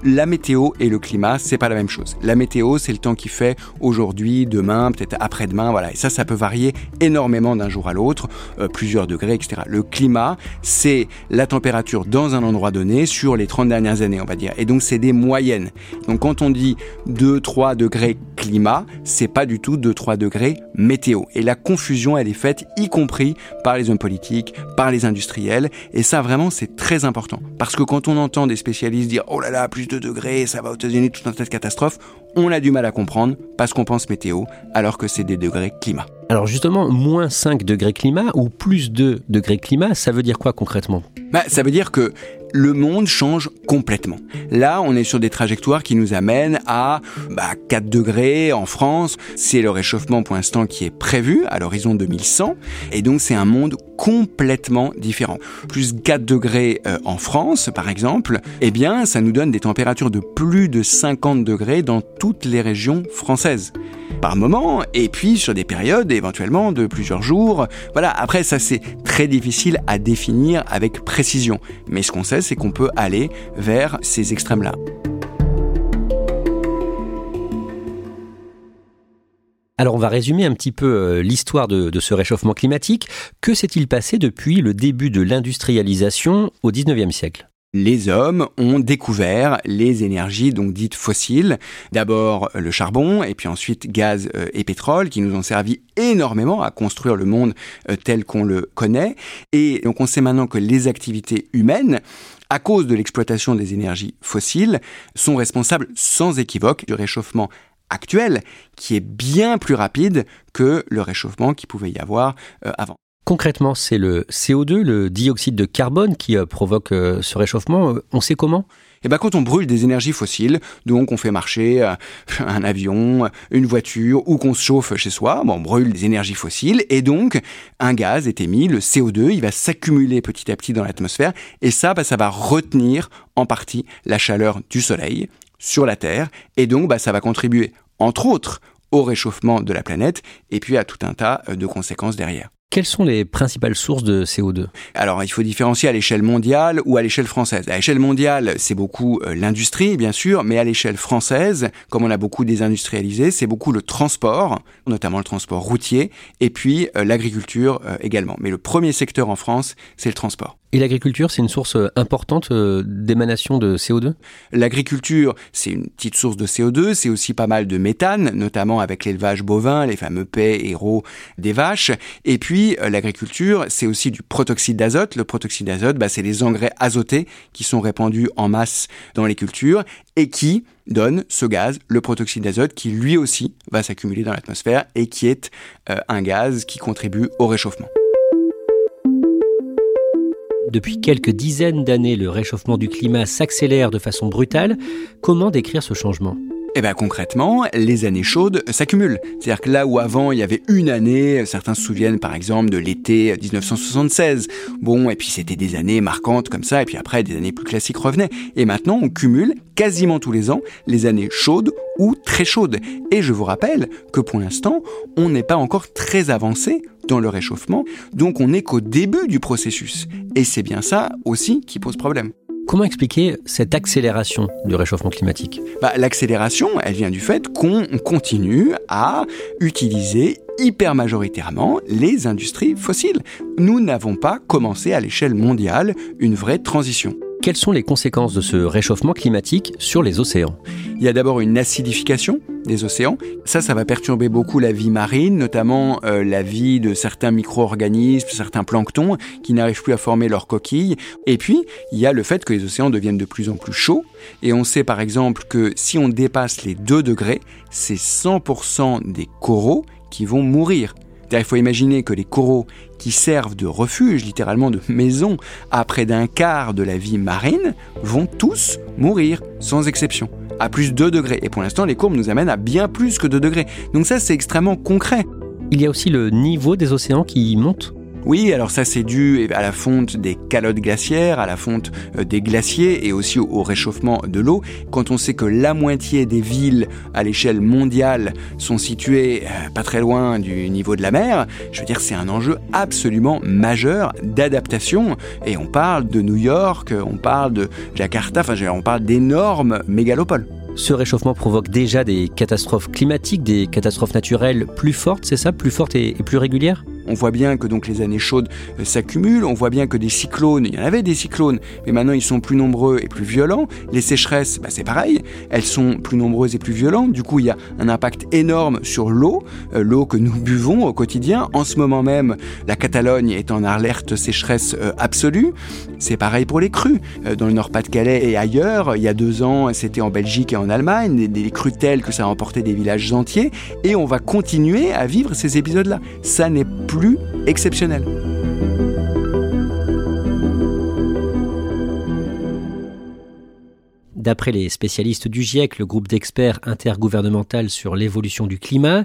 La 0.05 0.27
météo 0.27 0.71
et 0.81 0.89
le 0.89 0.99
climat, 0.99 1.39
c'est 1.39 1.57
pas 1.57 1.69
la 1.69 1.75
même 1.75 1.89
chose. 1.89 2.17
La 2.23 2.37
météo, 2.37 2.79
c'est 2.79 2.93
le 2.93 2.99
temps 2.99 3.15
qui 3.15 3.29
fait 3.29 3.57
aujourd'hui, 3.81 4.47
demain, 4.47 4.93
peut-être 4.93 5.17
après-demain, 5.19 5.71
voilà. 5.71 5.93
Et 5.93 5.97
ça, 5.97 6.11
ça 6.11 6.25
peut 6.25 6.35
varier 6.35 6.75
énormément 7.01 7.57
d'un 7.57 7.71
jour 7.71 7.89
à 7.89 7.95
l'autre, 7.95 8.29
euh, 8.59 8.69
plusieurs 8.69 9.07
degrés, 9.07 9.35
etc. 9.35 9.63
Le 9.67 9.83
climat, 9.83 10.37
c'est 10.63 11.09
la 11.31 11.47
température 11.47 12.05
dans 12.05 12.35
un 12.35 12.43
endroit 12.43 12.71
donné 12.71 13.07
sur 13.07 13.37
les 13.37 13.47
30 13.47 13.69
dernières 13.69 14.03
années, 14.03 14.21
on 14.21 14.27
va 14.27 14.37
dire. 14.37 14.53
Et 14.59 14.67
donc, 14.67 14.83
c'est 14.83 14.99
des 14.99 15.13
moyennes. 15.13 15.71
Donc, 16.07 16.21
quand 16.21 16.43
on 16.43 16.51
dit 16.51 16.77
2, 17.07 17.41
3 17.41 17.75
degrés 17.75 18.19
climat, 18.37 18.85
c'est 19.05 19.29
pas 19.29 19.47
du 19.47 19.59
tout 19.59 19.77
2, 19.79 19.95
3 19.95 20.17
degrés 20.17 20.59
météo. 20.75 21.23
Et 21.35 21.43
la 21.43 21.55
confusion, 21.55 22.19
elle 22.19 22.29
est 22.29 22.35
faite, 22.35 22.67
y 22.77 22.89
compris 22.89 23.37
par 23.63 23.79
les 23.79 23.89
hommes 23.89 23.99
politiques, 23.99 24.55
par 24.77 24.91
les 24.91 25.07
industriels. 25.07 25.71
Et 25.95 26.03
ça, 26.03 26.21
vraiment, 26.21 26.51
c'est 26.51 26.77
très 26.77 27.05
important. 27.07 27.41
Parce 27.59 27.75
que 27.75 27.83
quand 27.83 28.09
on 28.09 28.19
entend 28.19 28.47
des 28.47 28.57
spécialistes 28.57 29.09
dire, 29.09 29.23
oh 29.29 29.41
là 29.41 29.51
là, 29.51 29.69
plus 29.69 29.87
de 29.87 29.94
degrés, 29.99 30.47
ça 30.47 30.63
va 30.63 30.71
aux 30.71 30.75
États-Unis, 30.75 31.11
tout 31.11 31.29
un 31.29 31.33
tas 31.33 31.45
de 31.45 31.49
catastrophes, 31.49 31.99
on 32.37 32.51
a 32.51 32.61
du 32.61 32.71
mal 32.71 32.85
à 32.85 32.93
comprendre 32.93 33.37
parce 33.57 33.73
qu'on 33.73 33.85
pense 33.85 34.09
météo, 34.09 34.45
alors 34.75 34.99
que 34.99 35.09
c'est 35.09 35.25
des 35.25 35.37
degrés 35.37 35.73
climat. 35.81 36.07
Alors 36.29 36.47
justement, 36.47 36.89
moins 36.89 37.29
5 37.29 37.65
degrés 37.65 37.93
climat 37.93 38.31
ou 38.35 38.49
plus 38.49 38.91
2 38.91 39.21
degrés 39.29 39.59
climat, 39.59 39.95
ça 39.95 40.13
veut 40.13 40.23
dire 40.23 40.39
quoi 40.39 40.53
concrètement? 40.53 41.03
Bah, 41.33 41.43
ça 41.49 41.63
veut 41.63 41.71
dire 41.71 41.91
que 41.91 42.13
le 42.55 42.73
monde 42.73 43.09
change 43.09 43.51
complètement. 43.67 44.19
Là, 44.49 44.81
on 44.81 44.95
est 44.95 45.03
sur 45.03 45.19
des 45.19 45.29
trajectoires 45.29 45.83
qui 45.83 45.97
nous 45.97 46.15
amènent 46.15 46.61
à 46.67 47.01
bah, 47.31 47.55
4 47.69 47.91
degrés 47.91 48.53
en 48.53 48.65
France. 48.65 49.17
C'est 49.35 49.61
le 49.61 49.71
réchauffement 49.71 50.23
pour 50.23 50.37
l'instant 50.37 50.67
qui 50.67 50.85
est 50.85 50.97
prévu 50.97 51.45
à 51.49 51.59
l'horizon 51.59 51.97
2100. 51.97 52.55
Et 52.93 53.03
donc, 53.03 53.21
c'est 53.21 53.35
un 53.35 53.45
monde 53.45 53.75
complètement 53.99 54.93
différent. 54.97 55.39
Plus 55.69 55.95
4 56.01 56.25
degrés 56.25 56.81
euh, 56.87 56.97
en 57.05 57.19
France, 57.19 57.71
par 57.75 57.89
exemple, 57.89 58.39
eh 58.61 58.71
bien, 58.71 59.05
ça 59.05 59.21
nous 59.21 59.33
donne 59.33 59.51
des 59.51 59.61
températures 59.61 60.13
de 60.13 60.21
plus 60.21 60.69
de 60.69 60.85
50 60.85 61.43
degrés 61.43 61.83
dans 61.83 62.03
toutes 62.03 62.45
les 62.45 62.61
régions 62.61 63.03
françaises 63.13 63.73
par 64.25 64.37
moment, 64.37 64.83
et 64.95 65.11
puis 65.11 65.37
sur 65.37 65.53
des 65.53 65.65
périodes 65.65 66.11
éventuellement 66.11 66.73
de 66.73 66.87
plusieurs 66.87 67.21
jours. 67.21 67.67
Voilà, 67.93 68.11
après 68.11 68.43
ça 68.43 68.59
c'est 68.59 68.81
très 69.05 69.29
difficile 69.29 69.83
à 69.87 69.99
définir 69.99 70.65
avec 70.67 71.05
précision. 71.05 71.61
Mais 71.91 72.03
ce 72.03 72.11
qu'on 72.11 72.25
sait, 72.25 72.41
c'est 72.41 72.57
qu'on 72.57 72.71
peut 72.71 72.89
aller 72.97 73.29
vers 73.55 73.99
ces 74.01 74.33
extrêmes-là. 74.33 74.73
Alors 79.77 79.95
on 79.95 79.99
va 79.99 80.09
résumer 80.09 80.47
un 80.47 80.55
petit 80.55 80.73
peu 80.73 80.87
euh, 80.87 81.23
l'histoire 81.23 81.69
de, 81.69 82.01
ce 82.01 82.15
réchauffement 82.15 82.55
climatique. 82.55 83.07
Que 83.43 83.53
s'est-il 83.53 83.89
passé 83.89 84.17
depuis 84.17 84.63
le 84.63 84.73
début 84.73 85.11
de 85.11 85.21
l'industrialisation 85.21 86.51
au 86.63 86.71
19e 86.71 87.11
siècle? 87.11 87.51
Les 87.75 88.09
hommes 88.09 88.49
ont 88.57 88.79
découvert 88.79 89.59
les 89.67 90.05
énergies 90.05 90.53
donc 90.53 90.73
dites 90.73 90.95
fossiles. 90.95 91.59
D'abord 91.93 92.49
le 92.55 92.71
charbon 92.71 93.23
et 93.23 93.35
puis 93.35 93.49
ensuite 93.49 93.91
gaz 93.91 94.31
euh, 94.35 94.47
et 94.55 94.65
pétrole 94.65 95.11
qui 95.11 95.21
nous 95.21 95.35
ont 95.35 95.43
servi 95.43 95.83
énormément 95.97 96.63
à 96.63 96.71
construire 96.71 97.17
le 97.17 97.27
monde 97.27 97.53
euh, 97.91 97.97
tel 97.97 98.25
qu'on 98.25 98.45
le 98.45 98.71
connaît. 98.75 99.17
Et 99.53 99.81
donc 99.85 100.01
on 100.01 100.07
sait 100.07 100.23
maintenant 100.23 100.47
que 100.47 100.57
les 100.57 100.89
activités 100.89 101.49
humaines 101.53 102.01
à 102.51 102.61
cause 102.61 102.87
de 102.87 102.95
l'exploitation 102.95 103.57
des 103.57 103.75
énergies 103.75 104.15
fossiles, 104.21 104.81
sont 105.17 105.35
responsables 105.35 105.89
sans 105.97 106.39
équivoque 106.39 106.85
du 106.87 106.95
réchauffement 106.95 107.49
actuel, 107.91 108.43
qui 108.77 108.95
est 108.95 109.01
bien 109.01 109.59
plus 109.59 109.75
rapide 109.75 110.25
que 110.53 110.85
le 110.89 111.01
réchauffement 111.01 111.55
qui 111.55 111.67
pouvait 111.67 111.91
y 111.91 111.99
avoir 111.99 112.37
euh, 112.65 112.73
avant. 112.79 112.97
Concrètement, 113.25 113.75
c'est 113.75 113.97
le 113.97 114.27
CO2, 114.31 114.83
le 114.83 115.09
dioxyde 115.09 115.55
de 115.55 115.65
carbone 115.65 116.15
qui 116.15 116.37
euh, 116.37 116.45
provoque 116.45 116.93
euh, 116.93 117.23
ce 117.23 117.39
réchauffement. 117.39 117.95
Euh, 117.95 118.05
On 118.13 118.21
sait 118.21 118.35
comment? 118.35 118.67
Et 119.03 119.09
ben 119.09 119.17
quand 119.17 119.35
on 119.35 119.41
brûle 119.41 119.67
des 119.67 119.85
énergies 119.85 120.13
fossiles, 120.13 120.61
donc 120.85 121.11
on 121.11 121.17
fait 121.17 121.31
marcher 121.31 121.83
un 122.39 122.65
avion, 122.65 123.31
une 123.51 123.65
voiture 123.65 124.27
ou 124.29 124.37
qu'on 124.37 124.53
se 124.53 124.63
chauffe 124.63 124.95
chez 124.97 125.09
soi, 125.09 125.43
on 125.47 125.59
brûle 125.59 125.93
des 125.93 126.05
énergies 126.05 126.35
fossiles 126.35 126.85
et 126.91 127.01
donc 127.01 127.41
un 127.81 127.93
gaz 127.95 128.29
est 128.29 128.43
émis, 128.43 128.69
le 128.69 128.79
CO2, 128.79 129.31
il 129.31 129.41
va 129.43 129.51
s'accumuler 129.51 130.23
petit 130.23 130.51
à 130.51 130.57
petit 130.57 130.73
dans 130.73 130.85
l'atmosphère 130.85 131.35
et 131.61 131.71
ça, 131.71 131.93
bah, 131.93 132.05
ça 132.05 132.17
va 132.17 132.31
retenir 132.31 133.11
en 133.37 133.45
partie 133.45 133.85
la 134.07 134.17
chaleur 134.17 134.61
du 134.71 134.81
soleil 134.81 135.29
sur 135.59 135.85
la 135.85 135.97
Terre 135.97 136.29
et 136.57 136.67
donc 136.67 136.89
bah, 136.89 136.99
ça 136.99 137.13
va 137.13 137.21
contribuer 137.21 137.75
entre 137.99 138.25
autres 138.25 138.63
au 138.91 139.03
réchauffement 139.03 139.61
de 139.61 139.73
la 139.75 139.83
planète 139.83 140.23
et 140.51 140.61
puis 140.61 140.79
à 140.79 140.85
tout 140.85 141.05
un 141.07 141.13
tas 141.13 141.43
de 141.49 141.67
conséquences 141.67 142.17
derrière. 142.17 142.49
Quelles 142.75 142.87
sont 142.87 143.05
les 143.05 143.25
principales 143.25 143.77
sources 143.77 144.03
de 144.03 144.25
CO2 144.25 144.67
Alors, 144.95 145.23
il 145.23 145.29
faut 145.29 145.45
différencier 145.45 145.89
à 145.89 145.93
l'échelle 145.93 146.25
mondiale 146.25 146.81
ou 146.85 146.97
à 146.97 147.03
l'échelle 147.03 147.29
française. 147.29 147.69
À 147.69 147.77
l'échelle 147.77 148.01
mondiale, 148.01 148.55
c'est 148.57 148.75
beaucoup 148.75 149.21
euh, 149.23 149.37
l'industrie, 149.37 149.97
bien 149.97 150.11
sûr, 150.11 150.43
mais 150.43 150.59
à 150.59 150.65
l'échelle 150.65 150.97
française, 150.97 151.69
comme 151.89 152.03
on 152.03 152.11
a 152.11 152.17
beaucoup 152.17 152.45
désindustrialisé, 152.45 153.31
c'est 153.31 153.47
beaucoup 153.47 153.71
le 153.71 153.81
transport, 153.81 154.59
notamment 154.89 155.19
le 155.19 155.25
transport 155.25 155.63
routier, 155.63 156.11
et 156.41 156.51
puis 156.51 156.89
euh, 156.97 157.05
l'agriculture 157.05 157.81
euh, 157.87 157.97
également. 158.01 158.35
Mais 158.41 158.51
le 158.51 158.59
premier 158.59 158.91
secteur 158.91 159.29
en 159.29 159.37
France, 159.37 159.77
c'est 159.97 160.09
le 160.09 160.15
transport. 160.15 160.59
Et 160.75 160.81
l'agriculture, 160.81 161.31
c'est 161.31 161.41
une 161.41 161.49
source 161.49 161.77
euh, 161.77 161.87
importante 161.95 162.49
euh, 162.51 162.83
d'émanation 162.85 163.59
de 163.59 163.77
CO2 163.77 164.15
L'agriculture, 164.51 165.37
c'est 165.53 165.71
une 165.71 165.87
petite 165.87 166.17
source 166.17 166.37
de 166.37 166.47
CO2, 166.49 166.95
c'est 166.95 167.09
aussi 167.09 167.33
pas 167.33 167.47
mal 167.47 167.69
de 167.69 167.79
méthane, 167.79 168.33
notamment 168.35 168.81
avec 168.81 169.05
l'élevage 169.05 169.45
bovin, 169.45 169.87
les 169.87 169.95
fameux 169.95 170.25
paix 170.25 170.57
et 170.57 170.71
héros 170.71 171.05
des 171.39 171.53
vaches. 171.53 171.93
Et 172.25 172.39
puis, 172.39 172.77
euh, 172.81 172.91
l'agriculture, 172.91 173.67
c'est 173.69 173.87
aussi 173.87 174.11
du 174.11 174.23
protoxyde 174.23 174.77
d'azote. 174.77 175.15
Le 175.15 175.23
protoxyde 175.23 175.69
d'azote, 175.69 175.97
bah, 175.97 176.09
c'est 176.09 176.23
les 176.23 176.43
engrais 176.43 176.73
azotés 176.81 177.29
qui 177.53 177.63
sont 177.63 177.81
répandus 177.81 178.29
en 178.35 178.49
masse 178.49 178.89
dans 179.15 179.27
les 179.27 179.37
cultures 179.37 179.85
et 180.17 180.29
qui 180.29 180.65
donnent 180.89 181.23
ce 181.29 181.47
gaz, 181.47 181.79
le 181.87 182.01
protoxyde 182.01 182.43
d'azote, 182.43 182.75
qui 182.75 182.91
lui 182.91 183.17
aussi 183.17 183.55
va 183.71 183.85
s'accumuler 183.85 184.25
dans 184.25 184.33
l'atmosphère 184.33 184.87
et 184.97 185.07
qui 185.07 185.29
est 185.29 185.53
un 185.87 186.21
gaz 186.21 186.65
qui 186.65 186.79
contribue 186.79 187.29
au 187.39 187.47
réchauffement. 187.47 187.87
Depuis 190.75 191.01
quelques 191.01 191.31
dizaines 191.31 191.85
d'années, 191.85 192.17
le 192.17 192.29
réchauffement 192.29 192.77
du 192.77 192.89
climat 192.89 193.27
s'accélère 193.27 193.93
de 193.93 194.01
façon 194.01 194.27
brutale. 194.27 194.77
Comment 195.21 195.53
décrire 195.53 195.85
ce 195.85 195.95
changement? 195.95 196.37
Eh 196.75 196.81
bien 196.83 196.95
concrètement, 196.95 197.65
les 197.73 198.05
années 198.05 198.25
chaudes 198.25 198.65
s'accumulent. 198.69 199.21
C'est-à-dire 199.39 199.61
que 199.61 199.71
là 199.71 199.87
où 199.87 200.01
avant 200.01 200.33
il 200.33 200.41
y 200.41 200.43
avait 200.43 200.63
une 200.67 200.91
année, 200.91 201.47
certains 201.47 201.75
se 201.75 201.83
souviennent 201.83 202.19
par 202.19 202.35
exemple 202.35 202.71
de 202.71 202.79
l'été 202.79 203.33
1976. 203.41 204.49
Bon, 204.83 205.09
et 205.11 205.15
puis 205.15 205.29
c'était 205.29 205.55
des 205.55 205.77
années 205.77 206.01
marquantes 206.01 206.49
comme 206.49 206.65
ça, 206.65 206.83
et 206.83 206.85
puis 206.85 206.97
après 206.97 207.23
des 207.23 207.37
années 207.37 207.53
plus 207.53 207.65
classiques 207.65 207.99
revenaient. 207.99 208.31
Et 208.57 208.65
maintenant 208.65 208.99
on 209.01 209.09
cumule 209.09 209.55
quasiment 209.77 210.19
tous 210.19 210.33
les 210.33 210.51
ans 210.51 210.61
les 210.89 211.07
années 211.07 211.29
chaudes 211.31 211.73
ou 212.01 212.17
très 212.17 212.45
chaudes. 212.45 212.81
Et 213.13 213.23
je 213.23 213.33
vous 213.33 213.45
rappelle 213.45 213.89
que 214.13 214.19
pour 214.19 214.41
l'instant, 214.41 214.83
on 215.17 215.29
n'est 215.29 215.45
pas 215.45 215.57
encore 215.57 215.93
très 215.93 216.31
avancé 216.31 216.83
dans 217.09 217.21
le 217.21 217.29
réchauffement, 217.29 217.85
donc 218.13 218.41
on 218.41 218.49
n'est 218.49 218.63
qu'au 218.63 218.81
début 218.81 219.27
du 219.29 219.41
processus. 219.41 220.07
Et 220.35 220.45
c'est 220.45 220.63
bien 220.63 220.83
ça 220.83 221.11
aussi 221.25 221.61
qui 221.61 221.79
pose 221.79 221.97
problème. 221.97 222.33
Comment 222.67 222.85
expliquer 222.85 223.37
cette 223.45 223.75
accélération 223.75 224.49
du 224.65 224.75
réchauffement 224.75 225.11
climatique? 225.11 225.61
Bah, 225.83 225.93
L'accélération, 225.97 226.69
elle 226.83 226.95
vient 226.95 227.11
du 227.11 227.21
fait 227.21 227.49
qu'on 227.49 227.85
continue 228.05 228.73
à 228.89 229.27
utiliser 229.61 230.39
hyper 230.59 230.95
majoritairement 230.95 231.81
les 231.87 232.27
industries 232.27 232.75
fossiles. 232.75 233.21
Nous 233.59 233.81
n'avons 233.81 234.17
pas 234.17 234.39
commencé 234.47 234.93
à 234.93 235.01
l'échelle 235.01 235.35
mondiale 235.35 235.95
une 236.19 236.35
vraie 236.35 236.59
transition. 236.59 237.15
Quelles 237.45 237.59
sont 237.59 237.73
les 237.73 237.83
conséquences 237.83 238.33
de 238.33 238.41
ce 238.41 238.57
réchauffement 238.57 239.13
climatique 239.13 239.75
sur 239.77 240.03
les 240.03 240.19
océans? 240.19 240.57
Il 240.97 241.03
y 241.03 241.09
a 241.09 241.13
d'abord 241.13 241.41
une 241.41 241.59
acidification 241.59 242.41
des 242.65 242.85
océans. 242.85 243.19
Ça, 243.45 243.61
ça 243.61 243.75
va 243.75 243.85
perturber 243.85 244.31
beaucoup 244.31 244.61
la 244.61 244.73
vie 244.73 244.89
marine, 244.89 245.37
notamment 245.37 246.01
euh, 246.05 246.25
la 246.25 246.41
vie 246.41 246.81
de 246.81 246.95
certains 246.95 247.33
micro-organismes, 247.33 248.29
certains 248.31 248.65
planctons 248.65 249.19
qui 249.43 249.53
n'arrivent 249.53 249.83
plus 249.83 249.93
à 249.93 249.99
former 249.99 250.29
leurs 250.29 250.47
coquilles. 250.47 250.97
Et 251.27 251.37
puis, 251.37 251.67
il 251.93 251.99
y 251.99 252.07
a 252.07 252.15
le 252.15 252.23
fait 252.23 252.47
que 252.47 252.55
les 252.55 252.65
océans 252.65 252.89
deviennent 252.89 253.19
de 253.19 253.27
plus 253.27 253.51
en 253.51 253.57
plus 253.57 253.75
chauds. 253.75 254.07
Et 254.43 254.55
on 254.55 254.65
sait 254.65 254.83
par 254.83 255.03
exemple 255.03 255.45
que 255.47 255.75
si 255.77 255.99
on 255.99 256.09
dépasse 256.09 256.65
les 256.65 256.75
2 256.75 257.03
degrés, 257.03 257.43
c'est 257.69 257.99
100% 257.99 259.13
des 259.13 259.29
coraux 259.43 259.85
qui 260.11 260.25
vont 260.25 260.43
mourir. 260.43 260.95
Il 261.39 261.45
faut 261.45 261.57
imaginer 261.57 262.03
que 262.03 262.13
les 262.13 262.25
coraux 262.25 262.67
qui 262.99 263.11
servent 263.11 263.55
de 263.55 263.67
refuge, 263.67 264.25
littéralement 264.25 264.71
de 264.71 264.81
maison, 264.89 265.37
à 265.71 265.85
près 265.85 266.07
d'un 266.07 266.27
quart 266.27 266.75
de 266.75 266.83
la 266.83 266.97
vie 266.97 267.19
marine, 267.19 267.75
vont 268.03 268.27
tous 268.27 268.79
mourir, 268.99 269.43
sans 269.61 269.89
exception, 269.89 270.29
à 270.61 270.69
plus 270.69 270.91
de 270.91 270.97
2 270.97 271.11
degrés. 271.11 271.41
Et 271.43 271.49
pour 271.49 271.63
l'instant, 271.63 271.85
les 271.85 271.97
courbes 271.97 272.17
nous 272.17 272.31
amènent 272.31 272.49
à 272.49 272.57
bien 272.57 272.89
plus 272.89 273.19
que 273.19 273.27
2 273.27 273.41
degrés. 273.41 273.67
Donc 273.93 274.07
ça, 274.07 274.21
c'est 274.21 274.35
extrêmement 274.35 274.77
concret. 274.77 275.25
Il 275.71 275.81
y 275.81 275.87
a 275.87 275.91
aussi 275.91 276.11
le 276.11 276.31
niveau 276.31 276.77
des 276.77 276.93
océans 276.93 277.25
qui 277.25 277.57
monte 277.57 277.95
oui, 278.27 278.53
alors 278.55 278.71
ça 278.71 278.85
c'est 278.85 279.03
dû 279.03 279.49
à 279.53 279.61
la 279.61 279.73
fonte 279.73 280.17
des 280.17 280.39
calottes 280.49 280.81
glaciaires, 280.81 281.39
à 281.39 281.47
la 281.47 281.57
fonte 281.57 281.93
euh, 282.19 282.25
des 282.25 282.41
glaciers 282.41 283.07
et 283.07 283.13
aussi 283.13 283.39
au 283.39 283.63
réchauffement 283.63 284.23
de 284.27 284.41
l'eau. 284.41 284.63
Quand 284.91 285.11
on 285.11 285.19
sait 285.19 285.35
que 285.35 285.45
la 285.45 285.75
moitié 285.75 286.25
des 286.25 286.41
villes 286.41 286.89
à 287.13 287.23
l'échelle 287.23 287.61
mondiale 287.61 288.33
sont 288.57 288.79
situées 288.79 289.43
euh, 289.45 289.69
pas 289.75 289.83
très 289.83 290.01
loin 290.01 290.39
du 290.39 290.71
niveau 290.71 290.97
de 290.97 291.03
la 291.03 291.11
mer, 291.11 291.47
je 291.71 291.81
veux 291.81 291.87
dire 291.87 292.01
c'est 292.01 292.15
un 292.15 292.31
enjeu 292.31 292.57
absolument 292.73 293.41
majeur 293.45 294.15
d'adaptation 294.23 295.17
et 295.45 295.59
on 295.59 295.67
parle 295.67 296.09
de 296.09 296.23
New 296.23 296.37
York, 296.37 296.95
on 297.07 297.19
parle 297.19 297.53
de 297.53 297.69
Jakarta, 297.95 298.41
enfin 298.41 298.55
on 298.71 298.83
parle 298.83 299.01
d'énormes 299.01 299.83
mégalopoles. 299.87 300.47
Ce 300.77 300.93
réchauffement 300.93 301.35
provoque 301.35 301.69
déjà 301.69 302.05
des 302.05 302.29
catastrophes 302.35 302.91
climatiques, 302.91 303.43
des 303.43 303.67
catastrophes 303.67 304.15
naturelles 304.15 304.67
plus 304.67 304.93
fortes, 304.95 305.25
c'est 305.25 305.37
ça 305.37 305.53
Plus 305.53 305.71
fortes 305.71 305.95
et 305.95 306.15
plus 306.25 306.39
régulières? 306.39 306.85
On 307.15 307.17
voit 307.17 307.31
bien 307.31 307.57
que 307.57 307.69
donc 307.69 307.87
les 307.87 308.03
années 308.03 308.19
chaudes 308.19 308.49
euh, 308.81 308.85
s'accumulent, 308.85 309.45
on 309.45 309.55
voit 309.55 309.71
bien 309.71 309.87
que 309.87 309.97
des 309.97 310.09
cyclones, 310.09 310.67
il 310.67 310.75
y 310.75 310.79
en 310.81 310.83
avait 310.83 311.05
des 311.05 311.15
cyclones, 311.15 311.61
mais 311.87 311.93
maintenant 311.93 312.13
ils 312.13 312.23
sont 312.23 312.41
plus 312.41 312.57
nombreux 312.57 312.99
et 313.01 313.07
plus 313.07 313.25
violents. 313.25 313.69
Les 313.93 314.01
sécheresses, 314.01 314.59
bah, 314.59 314.67
c'est 314.69 314.83
pareil, 314.83 315.23
elles 315.49 315.63
sont 315.63 315.99
plus 315.99 316.17
nombreuses 316.17 316.57
et 316.57 316.59
plus 316.59 316.73
violentes. 316.73 317.13
Du 317.13 317.23
coup, 317.23 317.39
il 317.39 317.45
y 317.45 317.51
a 317.51 317.57
un 317.79 317.89
impact 317.89 318.27
énorme 318.33 318.81
sur 318.83 319.11
l'eau, 319.11 319.45
euh, 319.77 319.85
l'eau 319.85 320.07
que 320.07 320.17
nous 320.17 320.33
buvons 320.33 320.87
au 320.87 320.93
quotidien. 320.93 321.49
En 321.53 321.63
ce 321.63 321.79
moment 321.79 322.03
même, 322.03 322.37
la 322.67 322.75
Catalogne 322.75 323.31
est 323.31 323.53
en 323.53 323.63
alerte 323.63 324.17
sécheresse 324.17 324.75
euh, 324.77 324.91
absolue. 324.99 325.53
C'est 326.01 326.17
pareil 326.17 326.47
pour 326.47 326.59
les 326.59 326.71
crues. 326.71 327.01
dans 327.39 327.47
le 327.47 327.53
Nord-Pas-de-Calais 327.53 328.29
et 328.29 328.37
ailleurs, 328.37 328.97
il 328.97 329.03
y 329.03 329.09
a 329.09 329.15
deux 329.15 329.45
ans, 329.45 329.73
c'était 329.73 330.01
en 330.01 330.11
Belgique 330.11 330.53
et 330.53 330.57
en 330.57 330.69
Allemagne, 330.69 331.15
des, 331.15 331.29
des 331.29 331.51
crues 331.53 331.71
telles 331.71 332.03
que 332.03 332.11
ça 332.11 332.25
a 332.25 332.27
emporté 332.27 332.63
des 332.63 332.75
villages 332.75 333.13
entiers. 333.13 333.53
Et 333.85 333.95
on 333.95 334.05
va 334.05 334.19
continuer 334.19 334.93
à 334.93 335.07
vivre 335.07 335.35
ces 335.35 335.59
épisodes-là. 335.59 336.01
Ça 336.23 336.51
n'est 336.51 336.65
plus 336.65 337.04
plus. 337.05 337.19
D'après 344.17 344.53
les 344.53 344.71
spécialistes 344.71 345.29
du 345.29 345.43
GIEC, 345.43 345.79
le 345.79 345.85
groupe 345.85 346.09
d'experts 346.09 346.61
intergouvernemental 346.63 347.69
sur 347.69 347.95
l'évolution 347.95 348.47
du 348.47 348.59
climat, 348.59 349.05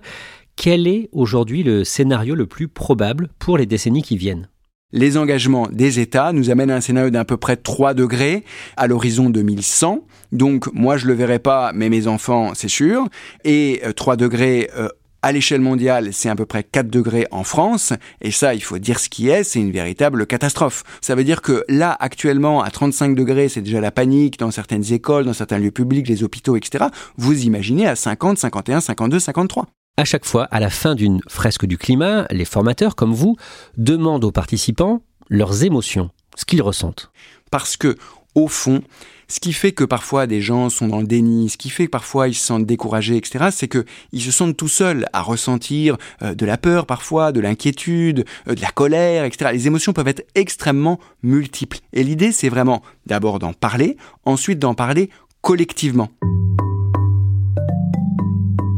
quel 0.55 0.87
est 0.87 1.09
aujourd'hui 1.11 1.63
le 1.63 1.83
scénario 1.83 2.35
le 2.35 2.45
plus 2.45 2.69
probable 2.69 3.29
pour 3.37 3.57
les 3.57 3.65
décennies 3.65 4.03
qui 4.03 4.15
viennent? 4.15 4.47
Les 4.91 5.17
engagements 5.17 5.67
des 5.71 5.99
États 5.99 6.33
nous 6.33 6.49
amènent 6.49 6.71
à 6.71 6.75
un 6.77 6.81
scénario 6.81 7.11
d'à 7.11 7.23
peu 7.23 7.37
près 7.37 7.57
3 7.57 7.93
degrés 7.93 8.43
à 8.75 8.87
l'horizon 8.87 9.29
2100. 9.29 10.03
Donc 10.31 10.67
moi 10.73 10.97
je 10.97 11.05
le 11.05 11.13
verrai 11.13 11.37
pas, 11.37 11.73
mais 11.75 11.89
mes 11.89 12.07
enfants 12.07 12.53
c'est 12.55 12.69
sûr. 12.69 13.07
Et 13.43 13.81
3 13.95 14.13
euh, 14.13 14.17
degrés 14.17 14.69
euh, 14.75 14.89
à 15.21 15.31
l'échelle 15.31 15.61
mondiale, 15.61 16.09
c'est 16.13 16.29
à 16.29 16.35
peu 16.35 16.45
près 16.45 16.63
4 16.63 16.89
degrés 16.89 17.27
en 17.31 17.43
France, 17.43 17.93
et 18.21 18.31
ça, 18.31 18.53
il 18.53 18.63
faut 18.63 18.77
dire 18.77 18.99
ce 18.99 19.09
qui 19.09 19.29
est, 19.29 19.43
c'est 19.43 19.59
une 19.59 19.71
véritable 19.71 20.25
catastrophe. 20.25 20.83
Ça 21.01 21.15
veut 21.15 21.23
dire 21.23 21.41
que 21.41 21.63
là, 21.67 21.95
actuellement, 21.99 22.61
à 22.61 22.71
35 22.71 23.15
degrés, 23.15 23.49
c'est 23.49 23.61
déjà 23.61 23.81
la 23.81 23.91
panique 23.91 24.39
dans 24.39 24.51
certaines 24.51 24.93
écoles, 24.93 25.25
dans 25.25 25.33
certains 25.33 25.59
lieux 25.59 25.71
publics, 25.71 26.07
les 26.07 26.23
hôpitaux, 26.23 26.55
etc. 26.55 26.85
Vous 27.17 27.45
imaginez 27.45 27.87
à 27.87 27.95
50, 27.95 28.37
51, 28.37 28.81
52, 28.81 29.19
53. 29.19 29.67
À 29.97 30.05
chaque 30.05 30.25
fois, 30.25 30.45
à 30.45 30.61
la 30.61 30.69
fin 30.69 30.95
d'une 30.95 31.19
fresque 31.27 31.65
du 31.65 31.77
climat, 31.77 32.25
les 32.31 32.45
formateurs, 32.45 32.95
comme 32.95 33.13
vous, 33.13 33.35
demandent 33.77 34.23
aux 34.23 34.31
participants 34.31 35.01
leurs 35.27 35.65
émotions, 35.65 36.09
ce 36.35 36.45
qu'ils 36.45 36.61
ressentent. 36.61 37.11
Parce 37.51 37.75
que, 37.75 37.97
au 38.35 38.47
fond, 38.47 38.81
ce 39.29 39.39
qui 39.39 39.53
fait 39.53 39.71
que 39.71 39.83
parfois 39.83 40.27
des 40.27 40.41
gens 40.41 40.69
sont 40.69 40.87
dans 40.87 40.99
le 40.99 41.07
déni, 41.07 41.49
ce 41.49 41.57
qui 41.57 41.69
fait 41.69 41.85
que 41.85 41.91
parfois 41.91 42.27
ils 42.27 42.33
se 42.33 42.45
sentent 42.45 42.65
découragés, 42.65 43.15
etc., 43.15 43.45
c'est 43.51 43.67
qu'ils 43.67 44.21
se 44.21 44.31
sentent 44.31 44.57
tout 44.57 44.67
seuls 44.67 45.05
à 45.13 45.21
ressentir 45.21 45.97
euh, 46.23 46.33
de 46.33 46.45
la 46.45 46.57
peur 46.57 46.85
parfois, 46.85 47.31
de 47.31 47.39
l'inquiétude, 47.39 48.25
euh, 48.47 48.55
de 48.55 48.61
la 48.61 48.71
colère, 48.71 49.23
etc. 49.23 49.51
Les 49.53 49.67
émotions 49.67 49.93
peuvent 49.93 50.07
être 50.07 50.25
extrêmement 50.35 50.99
multiples. 51.23 51.77
Et 51.93 52.03
l'idée, 52.03 52.31
c'est 52.31 52.49
vraiment 52.49 52.81
d'abord 53.05 53.39
d'en 53.39 53.53
parler, 53.53 53.97
ensuite 54.25 54.59
d'en 54.59 54.73
parler 54.73 55.09
collectivement. 55.41 56.09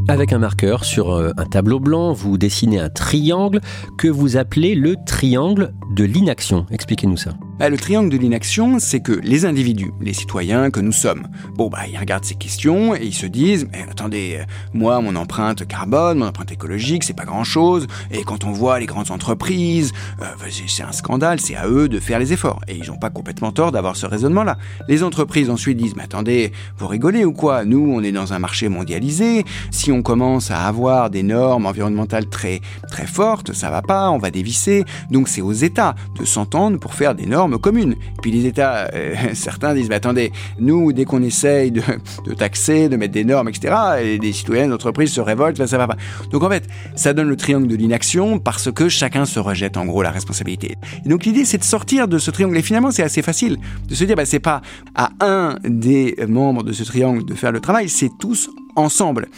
Avec 0.08 0.32
un 0.32 0.38
marqueur 0.38 0.84
sur 0.84 1.12
euh, 1.12 1.30
un 1.38 1.46
tableau 1.46 1.80
blanc, 1.80 2.12
vous 2.12 2.36
dessinez 2.36 2.78
un 2.78 2.90
triangle 2.90 3.60
que 3.96 4.08
vous 4.08 4.36
appelez 4.36 4.74
le 4.74 4.96
triangle 5.06 5.72
de 5.94 6.04
l'inaction. 6.04 6.66
Expliquez-nous 6.70 7.16
ça. 7.16 7.30
Bah, 7.62 7.68
le 7.68 7.76
triangle 7.76 8.08
de 8.10 8.16
l'inaction, 8.16 8.80
c'est 8.80 8.98
que 8.98 9.12
les 9.12 9.44
individus, 9.44 9.92
les 10.00 10.14
citoyens 10.14 10.72
que 10.72 10.80
nous 10.80 10.90
sommes, 10.90 11.28
bon 11.54 11.68
bah 11.68 11.86
ils 11.88 11.96
regardent 11.96 12.24
ces 12.24 12.34
questions 12.34 12.92
et 12.92 13.04
ils 13.04 13.14
se 13.14 13.26
disent 13.26 13.68
mais 13.70 13.84
attendez, 13.88 14.38
euh, 14.40 14.44
moi 14.72 15.00
mon 15.00 15.14
empreinte 15.14 15.64
carbone, 15.68 16.18
mon 16.18 16.26
empreinte 16.26 16.50
écologique, 16.50 17.04
c'est 17.04 17.16
pas 17.16 17.24
grand-chose. 17.24 17.86
Et 18.10 18.24
quand 18.24 18.42
on 18.42 18.50
voit 18.50 18.80
les 18.80 18.86
grandes 18.86 19.12
entreprises, 19.12 19.92
euh, 20.20 20.24
c'est 20.66 20.82
un 20.82 20.90
scandale, 20.90 21.38
c'est 21.38 21.54
à 21.54 21.68
eux 21.68 21.88
de 21.88 22.00
faire 22.00 22.18
les 22.18 22.32
efforts. 22.32 22.58
Et 22.66 22.74
ils 22.74 22.88
n'ont 22.88 22.98
pas 22.98 23.10
complètement 23.10 23.52
tort 23.52 23.70
d'avoir 23.70 23.94
ce 23.94 24.06
raisonnement-là. 24.06 24.58
Les 24.88 25.04
entreprises 25.04 25.48
ensuite 25.48 25.76
disent 25.76 25.94
mais 25.94 26.02
attendez, 26.02 26.50
vous 26.78 26.88
rigolez 26.88 27.24
ou 27.24 27.32
quoi? 27.32 27.64
Nous 27.64 27.92
on 27.94 28.02
est 28.02 28.10
dans 28.10 28.32
un 28.32 28.40
marché 28.40 28.68
mondialisé, 28.68 29.44
si 29.70 29.92
on 29.92 30.02
commence 30.02 30.50
à 30.50 30.66
avoir 30.66 31.10
des 31.10 31.22
normes 31.22 31.66
environnementales 31.66 32.26
très 32.26 32.60
très 32.90 33.06
fortes, 33.06 33.52
ça 33.52 33.70
va 33.70 33.82
pas, 33.82 34.10
on 34.10 34.18
va 34.18 34.32
dévisser. 34.32 34.84
Donc 35.12 35.28
c'est 35.28 35.42
aux 35.42 35.52
États 35.52 35.94
de 36.18 36.24
s'entendre 36.24 36.80
pour 36.80 36.94
faire 36.94 37.14
des 37.14 37.26
normes 37.26 37.51
communes. 37.58 37.94
Puis 38.20 38.30
les 38.30 38.46
États, 38.46 38.88
euh, 38.94 39.14
certains 39.34 39.74
disent, 39.74 39.88
mais 39.88 39.96
attendez, 39.96 40.32
nous, 40.58 40.92
dès 40.92 41.04
qu'on 41.04 41.22
essaye 41.22 41.70
de, 41.70 41.82
taxer, 42.36 42.88
de 42.88 42.96
mettre 42.96 43.12
des 43.12 43.24
normes, 43.24 43.48
etc., 43.48 43.74
et 44.02 44.18
des 44.18 44.32
citoyens 44.32 44.68
d'entreprise 44.68 45.12
se 45.12 45.20
révoltent, 45.20 45.64
ça 45.66 45.78
va 45.78 45.86
pas. 45.86 45.96
Donc 46.30 46.42
en 46.42 46.48
fait, 46.48 46.66
ça 46.96 47.12
donne 47.12 47.28
le 47.28 47.36
triangle 47.36 47.66
de 47.66 47.76
l'inaction 47.76 48.38
parce 48.38 48.70
que 48.70 48.88
chacun 48.88 49.24
se 49.24 49.40
rejette 49.40 49.76
en 49.76 49.84
gros 49.84 50.02
la 50.02 50.10
responsabilité. 50.10 50.76
Et 51.04 51.08
donc 51.08 51.24
l'idée, 51.24 51.44
c'est 51.44 51.58
de 51.58 51.64
sortir 51.64 52.08
de 52.08 52.18
ce 52.18 52.30
triangle. 52.30 52.56
Et 52.56 52.62
finalement, 52.62 52.90
c'est 52.90 53.02
assez 53.02 53.22
facile 53.22 53.58
de 53.88 53.94
se 53.94 54.04
dire, 54.04 54.16
bah, 54.16 54.24
c'est 54.24 54.40
pas 54.40 54.62
à 54.94 55.10
un 55.20 55.56
des 55.64 56.16
membres 56.28 56.62
de 56.62 56.72
ce 56.72 56.84
triangle 56.84 57.24
de 57.24 57.34
faire 57.34 57.52
le 57.52 57.60
travail, 57.60 57.88
c'est 57.88 58.10
tous 58.18 58.50
ensemble. 58.76 59.28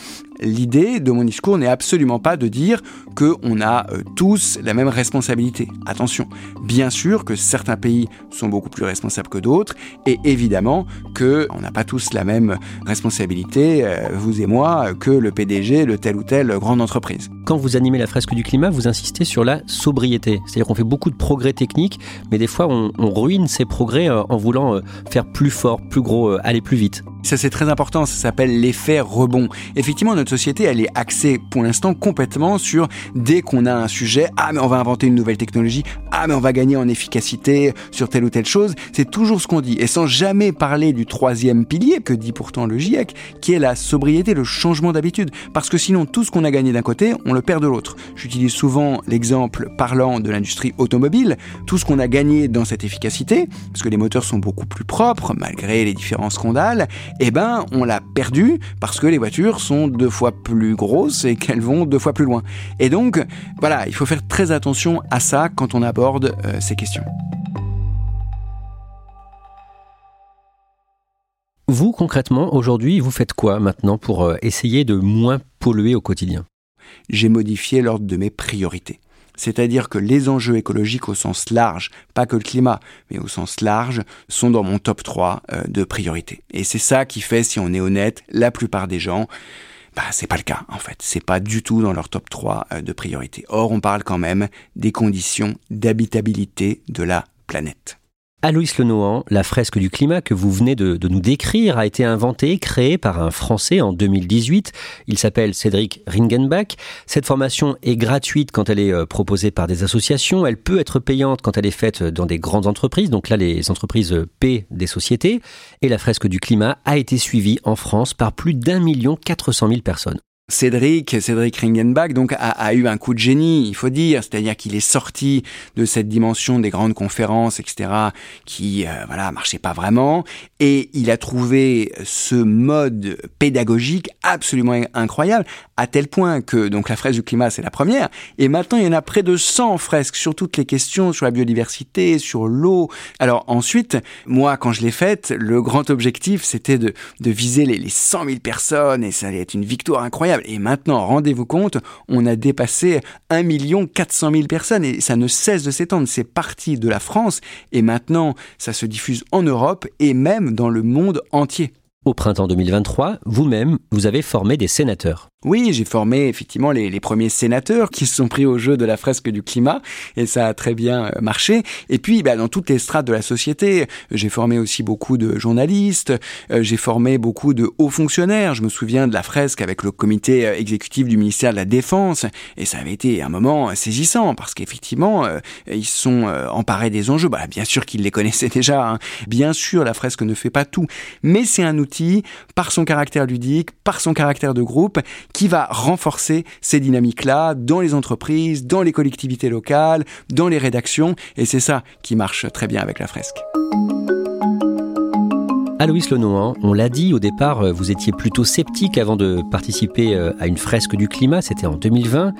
L'idée 0.40 1.00
de 1.00 1.12
mon 1.12 1.24
discours 1.24 1.58
n'est 1.58 1.68
absolument 1.68 2.18
pas 2.18 2.36
de 2.36 2.48
dire 2.48 2.82
qu'on 3.14 3.60
a 3.60 3.86
euh, 3.90 4.02
tous 4.16 4.58
la 4.62 4.74
même 4.74 4.88
responsabilité. 4.88 5.68
Attention, 5.86 6.28
bien 6.62 6.90
sûr 6.90 7.24
que 7.24 7.36
certains 7.36 7.76
pays 7.76 8.08
sont 8.30 8.48
beaucoup 8.48 8.68
plus 8.68 8.84
responsables 8.84 9.28
que 9.28 9.38
d'autres, 9.38 9.74
et 10.06 10.18
évidemment 10.24 10.86
qu'on 11.16 11.60
n'a 11.60 11.70
pas 11.72 11.84
tous 11.84 12.12
la 12.12 12.24
même 12.24 12.58
responsabilité, 12.84 13.84
euh, 13.84 14.08
vous 14.14 14.40
et 14.40 14.46
moi, 14.46 14.94
que 14.94 15.10
le 15.10 15.30
PDG 15.30 15.86
de 15.86 15.96
telle 15.96 16.16
ou 16.16 16.24
telle 16.24 16.48
grande 16.58 16.80
entreprise. 16.80 17.30
Quand 17.44 17.56
vous 17.56 17.76
animez 17.76 17.98
la 17.98 18.06
fresque 18.06 18.34
du 18.34 18.42
climat, 18.42 18.70
vous 18.70 18.88
insistez 18.88 19.24
sur 19.24 19.44
la 19.44 19.60
sobriété. 19.66 20.40
C'est-à-dire 20.46 20.66
qu'on 20.66 20.74
fait 20.74 20.82
beaucoup 20.82 21.10
de 21.10 21.16
progrès 21.16 21.52
techniques, 21.52 22.00
mais 22.32 22.38
des 22.38 22.46
fois 22.46 22.66
on, 22.68 22.90
ruine 23.14 23.46
ces 23.46 23.64
progrès 23.64 24.10
euh, 24.10 24.22
en 24.28 24.36
voulant 24.36 24.80
faire 25.08 25.24
plus 25.24 25.50
fort, 25.50 25.80
plus 25.90 26.02
gros, 26.02 26.36
aller 26.42 26.60
plus 26.60 26.76
vite. 26.76 27.04
Ça 27.22 27.36
c'est 27.36 27.50
très 27.50 27.68
important, 27.68 28.04
ça 28.04 28.16
s'appelle 28.16 28.60
l'effet 28.60 29.00
rebond. 29.00 29.48
Effectivement, 29.76 30.14
notre 30.24 30.30
société, 30.30 30.64
elle 30.64 30.80
est 30.80 30.88
axée 30.94 31.38
pour 31.50 31.62
l'instant 31.62 31.92
complètement 31.92 32.56
sur 32.56 32.88
dès 33.14 33.42
qu'on 33.42 33.66
a 33.66 33.74
un 33.74 33.88
sujet, 33.88 34.30
ah 34.38 34.52
mais 34.54 34.58
on 34.58 34.68
va 34.68 34.78
inventer 34.78 35.06
une 35.06 35.14
nouvelle 35.14 35.36
technologie, 35.36 35.82
ah 36.12 36.26
mais 36.26 36.32
on 36.32 36.40
va 36.40 36.54
gagner 36.54 36.76
en 36.76 36.88
efficacité 36.88 37.74
sur 37.90 38.08
telle 38.08 38.24
ou 38.24 38.30
telle 38.30 38.46
chose. 38.46 38.74
C'est 38.94 39.10
toujours 39.10 39.38
ce 39.38 39.46
qu'on 39.46 39.60
dit. 39.60 39.76
Et 39.78 39.86
sans 39.86 40.06
jamais 40.06 40.52
parler 40.52 40.94
du 40.94 41.04
troisième 41.04 41.66
pilier 41.66 42.00
que 42.00 42.14
dit 42.14 42.32
pourtant 42.32 42.64
le 42.64 42.78
GIEC, 42.78 43.14
qui 43.42 43.52
est 43.52 43.58
la 43.58 43.76
sobriété, 43.76 44.32
le 44.32 44.44
changement 44.44 44.92
d'habitude. 44.92 45.30
Parce 45.52 45.68
que 45.68 45.76
sinon, 45.76 46.06
tout 46.06 46.24
ce 46.24 46.30
qu'on 46.30 46.44
a 46.44 46.50
gagné 46.50 46.72
d'un 46.72 46.80
côté, 46.80 47.12
on 47.26 47.34
le 47.34 47.42
perd 47.42 47.60
de 47.60 47.68
l'autre. 47.68 47.94
J'utilise 48.16 48.52
souvent 48.52 49.02
l'exemple 49.06 49.68
parlant 49.76 50.20
de 50.20 50.30
l'industrie 50.30 50.72
automobile. 50.78 51.36
Tout 51.66 51.76
ce 51.76 51.84
qu'on 51.84 51.98
a 51.98 52.08
gagné 52.08 52.48
dans 52.48 52.64
cette 52.64 52.82
efficacité, 52.82 53.46
parce 53.72 53.82
que 53.82 53.90
les 53.90 53.98
moteurs 53.98 54.24
sont 54.24 54.38
beaucoup 54.38 54.64
plus 54.64 54.84
propres, 54.84 55.34
malgré 55.36 55.84
les 55.84 55.92
différents 55.92 56.30
scandales, 56.30 56.88
eh 57.20 57.30
ben, 57.30 57.66
on 57.72 57.84
l'a 57.84 58.00
perdu 58.14 58.58
parce 58.80 59.00
que 59.00 59.06
les 59.06 59.18
voitures 59.18 59.60
sont 59.60 59.86
deux 59.86 60.08
fois 60.14 60.32
plus 60.32 60.76
grosses 60.76 61.24
et 61.24 61.36
qu'elles 61.36 61.60
vont 61.60 61.84
deux 61.84 61.98
fois 61.98 62.12
plus 62.12 62.24
loin. 62.24 62.42
Et 62.78 62.88
donc, 62.88 63.22
voilà, 63.60 63.86
il 63.86 63.94
faut 63.94 64.06
faire 64.06 64.26
très 64.26 64.52
attention 64.52 65.02
à 65.10 65.20
ça 65.20 65.48
quand 65.54 65.74
on 65.74 65.82
aborde 65.82 66.34
euh, 66.44 66.60
ces 66.60 66.76
questions. 66.76 67.04
Vous, 71.66 71.92
concrètement, 71.92 72.54
aujourd'hui, 72.54 73.00
vous 73.00 73.10
faites 73.10 73.32
quoi 73.32 73.58
maintenant 73.58 73.98
pour 73.98 74.24
euh, 74.24 74.36
essayer 74.42 74.84
de 74.84 74.94
moins 74.94 75.40
polluer 75.58 75.94
au 75.94 76.00
quotidien? 76.00 76.44
J'ai 77.08 77.28
modifié 77.28 77.82
l'ordre 77.82 78.06
de 78.06 78.16
mes 78.16 78.30
priorités. 78.30 79.00
C'est-à-dire 79.36 79.88
que 79.88 79.98
les 79.98 80.28
enjeux 80.28 80.56
écologiques 80.56 81.08
au 81.08 81.14
sens 81.14 81.50
large, 81.50 81.90
pas 82.12 82.26
que 82.26 82.36
le 82.36 82.42
climat, 82.42 82.80
mais 83.10 83.18
au 83.18 83.26
sens 83.26 83.60
large, 83.60 84.02
sont 84.28 84.50
dans 84.50 84.62
mon 84.62 84.78
top 84.78 85.02
3 85.02 85.42
euh, 85.52 85.62
de 85.66 85.84
priorité. 85.84 86.42
Et 86.52 86.64
c'est 86.64 86.78
ça 86.78 87.04
qui 87.04 87.20
fait, 87.20 87.42
si 87.42 87.58
on 87.58 87.72
est 87.72 87.80
honnête, 87.80 88.22
la 88.28 88.50
plupart 88.50 88.86
des 88.86 89.00
gens, 89.00 89.26
bah, 89.96 90.02
c'est 90.10 90.26
pas 90.26 90.36
le 90.36 90.42
cas, 90.42 90.62
en 90.68 90.78
fait. 90.78 90.98
C'est 91.00 91.24
pas 91.24 91.40
du 91.40 91.62
tout 91.62 91.82
dans 91.82 91.92
leur 91.92 92.08
top 92.08 92.28
3 92.28 92.66
euh, 92.72 92.82
de 92.82 92.92
priorité. 92.92 93.44
Or, 93.48 93.72
on 93.72 93.80
parle 93.80 94.02
quand 94.02 94.18
même 94.18 94.48
des 94.76 94.92
conditions 94.92 95.54
d'habitabilité 95.70 96.82
de 96.88 97.02
la 97.02 97.24
planète. 97.46 97.98
Aloïs 98.44 98.76
Lenohan, 98.76 99.24
la 99.30 99.42
fresque 99.42 99.78
du 99.78 99.88
climat 99.88 100.20
que 100.20 100.34
vous 100.34 100.52
venez 100.52 100.76
de, 100.76 100.98
nous 101.08 101.20
décrire 101.20 101.78
a 101.78 101.86
été 101.86 102.04
inventée, 102.04 102.58
créée 102.58 102.98
par 102.98 103.22
un 103.22 103.30
Français 103.30 103.80
en 103.80 103.94
2018. 103.94 104.70
Il 105.06 105.16
s'appelle 105.16 105.54
Cédric 105.54 106.02
Ringenbach. 106.06 106.76
Cette 107.06 107.24
formation 107.24 107.78
est 107.82 107.96
gratuite 107.96 108.52
quand 108.52 108.68
elle 108.68 108.80
est 108.80 108.92
euh, 108.92 109.06
proposée 109.06 109.50
par 109.50 109.66
des 109.66 109.82
associations. 109.82 110.44
Elle 110.44 110.58
peut 110.58 110.78
être 110.78 110.98
payante 110.98 111.40
quand 111.40 111.56
elle 111.56 111.64
est 111.64 111.70
faite 111.70 112.02
dans 112.02 112.26
des 112.26 112.38
grandes 112.38 112.66
entreprises. 112.66 113.08
Donc 113.08 113.30
là, 113.30 113.38
les 113.38 113.70
entreprises 113.70 114.14
paient 114.40 114.66
des 114.70 114.86
sociétés. 114.86 115.40
Et 115.80 115.88
la 115.88 115.96
fresque 115.96 116.26
du 116.26 116.38
climat 116.38 116.76
a 116.84 116.98
été 116.98 117.16
suivie 117.16 117.58
en 117.64 117.76
France 117.76 118.12
par 118.12 118.34
plus 118.34 118.52
d'un 118.52 118.78
million 118.78 119.16
quatre 119.16 119.52
cent 119.52 119.68
mille 119.68 119.82
personnes. 119.82 120.18
Cédric, 120.48 121.22
Cédric 121.22 121.56
Ringenbach, 121.56 122.12
donc 122.12 122.34
a, 122.38 122.74
eu 122.74 122.86
un 122.86 122.98
coup 122.98 123.14
de 123.14 123.18
génie, 123.18 123.66
il 123.66 123.74
faut 123.74 123.88
dire, 123.88 124.22
c'est-à-dire 124.22 124.54
qu'il 124.56 124.74
est 124.74 124.80
sorti 124.80 125.42
de 125.74 125.86
cette 125.86 126.06
dimension 126.06 126.58
des 126.58 126.68
grandes 126.68 126.92
conférences, 126.92 127.60
etc., 127.60 127.88
qui, 128.44 128.84
euh, 128.86 128.90
voilà, 129.06 129.32
marchait 129.32 129.58
pas 129.58 129.72
vraiment, 129.72 130.22
et 130.60 130.90
il 130.92 131.10
a 131.10 131.16
trouvé 131.16 131.92
ce 132.04 132.34
mode 132.34 133.16
pédagogique 133.38 134.10
absolument 134.22 134.82
incroyable, 134.92 135.46
à 135.78 135.86
tel 135.86 136.08
point 136.08 136.42
que, 136.42 136.68
donc 136.68 136.90
la 136.90 136.96
fresque 136.96 137.14
du 137.14 137.22
climat, 137.22 137.48
c'est 137.48 137.62
la 137.62 137.70
première, 137.70 138.10
et 138.36 138.48
maintenant 138.48 138.76
il 138.76 138.84
y 138.84 138.88
en 138.88 138.92
a 138.92 139.00
près 139.00 139.22
de 139.22 139.38
100 139.38 139.78
fresques 139.78 140.16
sur 140.16 140.34
toutes 140.34 140.58
les 140.58 140.66
questions, 140.66 141.14
sur 141.14 141.24
la 141.24 141.30
biodiversité, 141.30 142.18
sur 142.18 142.48
l'eau. 142.48 142.90
Alors 143.18 143.44
ensuite, 143.46 143.96
moi, 144.26 144.58
quand 144.58 144.72
je 144.72 144.82
l'ai 144.82 144.90
faite, 144.90 145.32
le 145.38 145.62
grand 145.62 145.88
objectif, 145.88 146.44
c'était 146.44 146.76
de, 146.76 146.92
viser 147.20 147.64
les, 147.64 147.78
les 147.78 147.88
100 147.88 148.26
000 148.26 148.38
personnes, 148.40 149.04
et 149.04 149.10
ça 149.10 149.28
allait 149.28 149.40
être 149.40 149.54
une 149.54 149.64
victoire 149.64 150.02
incroyable 150.02 150.33
et 150.44 150.58
maintenant, 150.58 151.06
rendez-vous 151.06 151.46
compte, 151.46 151.78
on 152.08 152.26
a 152.26 152.36
dépassé 152.36 153.00
1 153.30 153.86
400 153.86 154.30
000 154.32 154.46
personnes 154.46 154.84
et 154.84 155.00
ça 155.00 155.16
ne 155.16 155.28
cesse 155.28 155.62
de 155.62 155.70
s'étendre. 155.70 156.08
C'est 156.08 156.24
parti 156.24 156.78
de 156.78 156.88
la 156.88 157.00
France 157.00 157.40
et 157.72 157.82
maintenant, 157.82 158.34
ça 158.58 158.72
se 158.72 158.86
diffuse 158.86 159.24
en 159.32 159.42
Europe 159.42 159.86
et 159.98 160.14
même 160.14 160.54
dans 160.54 160.68
le 160.68 160.82
monde 160.82 161.22
entier. 161.32 161.72
Au 162.04 162.12
printemps 162.12 162.48
2023, 162.48 163.18
vous-même, 163.24 163.78
vous 163.90 164.06
avez 164.06 164.20
formé 164.20 164.56
des 164.56 164.68
sénateurs. 164.68 165.28
Oui, 165.44 165.74
j'ai 165.74 165.84
formé 165.84 166.28
effectivement 166.28 166.72
les, 166.72 167.00
premiers 167.00 167.28
sénateurs 167.28 167.90
qui 167.90 168.06
se 168.06 168.14
sont 168.14 168.28
pris 168.28 168.46
au 168.46 168.56
jeu 168.56 168.78
de 168.78 168.84
la 168.86 168.96
fresque 168.96 169.28
du 169.28 169.42
climat 169.42 169.82
et 170.16 170.24
ça 170.24 170.46
a 170.46 170.54
très 170.54 170.74
bien 170.74 171.04
euh, 171.04 171.20
marché. 171.20 171.62
Et 171.90 171.98
puis, 171.98 172.22
bah, 172.22 172.34
dans 172.34 172.48
toutes 172.48 172.70
les 172.70 172.78
strates 172.78 173.06
de 173.06 173.12
la 173.12 173.20
société, 173.20 173.86
j'ai 174.10 174.30
formé 174.30 174.58
aussi 174.58 174.82
beaucoup 174.82 175.18
de 175.18 175.38
journalistes, 175.38 176.14
euh, 176.50 176.62
j'ai 176.62 176.78
formé 176.78 177.18
beaucoup 177.18 177.52
de 177.52 177.70
hauts 177.76 177.90
fonctionnaires. 177.90 178.54
Je 178.54 178.62
me 178.62 178.70
souviens 178.70 179.06
de 179.06 179.12
la 179.12 179.22
fresque 179.22 179.60
avec 179.60 179.82
le 179.82 179.90
comité 179.90 180.46
euh, 180.46 180.56
exécutif 180.56 181.06
du 181.06 181.18
ministère 181.18 181.50
de 181.50 181.56
la 181.56 181.66
Défense 181.66 182.24
et 182.56 182.64
ça 182.64 182.78
avait 182.78 182.94
été 182.94 183.20
un 183.20 183.28
moment 183.28 183.74
saisissant 183.74 184.34
parce 184.34 184.54
qu'effectivement, 184.54 185.26
ils 185.70 185.84
sont 185.84 186.24
emparés 186.50 186.90
des 186.90 187.10
enjeux. 187.10 187.28
Bah, 187.28 187.46
bien 187.48 187.64
sûr 187.64 187.84
qu'ils 187.84 188.02
les 188.02 188.10
connaissaient 188.10 188.48
déjà. 188.54 188.88
Hein. 188.88 188.98
Bien 189.28 189.52
sûr, 189.52 189.84
la 189.84 189.92
fresque 189.92 190.22
ne 190.22 190.32
fait 190.32 190.50
pas 190.50 190.64
tout, 190.64 190.86
mais 191.22 191.44
c'est 191.44 191.64
un 191.64 191.76
outil 191.78 192.22
par 192.54 192.72
son 192.72 192.86
caractère 192.86 193.26
ludique, 193.26 193.70
par 193.82 194.00
son 194.00 194.14
caractère 194.14 194.54
de 194.54 194.62
groupe 194.62 195.00
qui 195.34 195.48
va 195.48 195.66
renforcer 195.70 196.44
ces 196.62 196.80
dynamiques-là 196.80 197.54
dans 197.54 197.80
les 197.80 197.92
entreprises, 197.92 198.64
dans 198.64 198.80
les 198.80 198.92
collectivités 198.92 199.50
locales, 199.50 200.04
dans 200.32 200.48
les 200.48 200.56
rédactions, 200.56 201.14
et 201.36 201.44
c'est 201.44 201.60
ça 201.60 201.82
qui 202.02 202.16
marche 202.16 202.46
très 202.54 202.66
bien 202.66 202.80
avec 202.80 202.98
la 202.98 203.06
fresque. 203.06 203.36
Aloïs 205.80 206.08
Lenohan, 206.08 206.54
on 206.62 206.72
l'a 206.72 206.88
dit 206.88 207.12
au 207.12 207.18
départ, 207.18 207.74
vous 207.74 207.90
étiez 207.90 208.12
plutôt 208.12 208.44
sceptique 208.44 208.96
avant 208.96 209.16
de 209.16 209.42
participer 209.50 210.14
euh, 210.14 210.32
à 210.40 210.46
une 210.46 210.56
fresque 210.56 210.96
du 210.96 211.08
climat, 211.08 211.42
c'était 211.42 211.66
en 211.66 211.76
2020. 211.76 212.32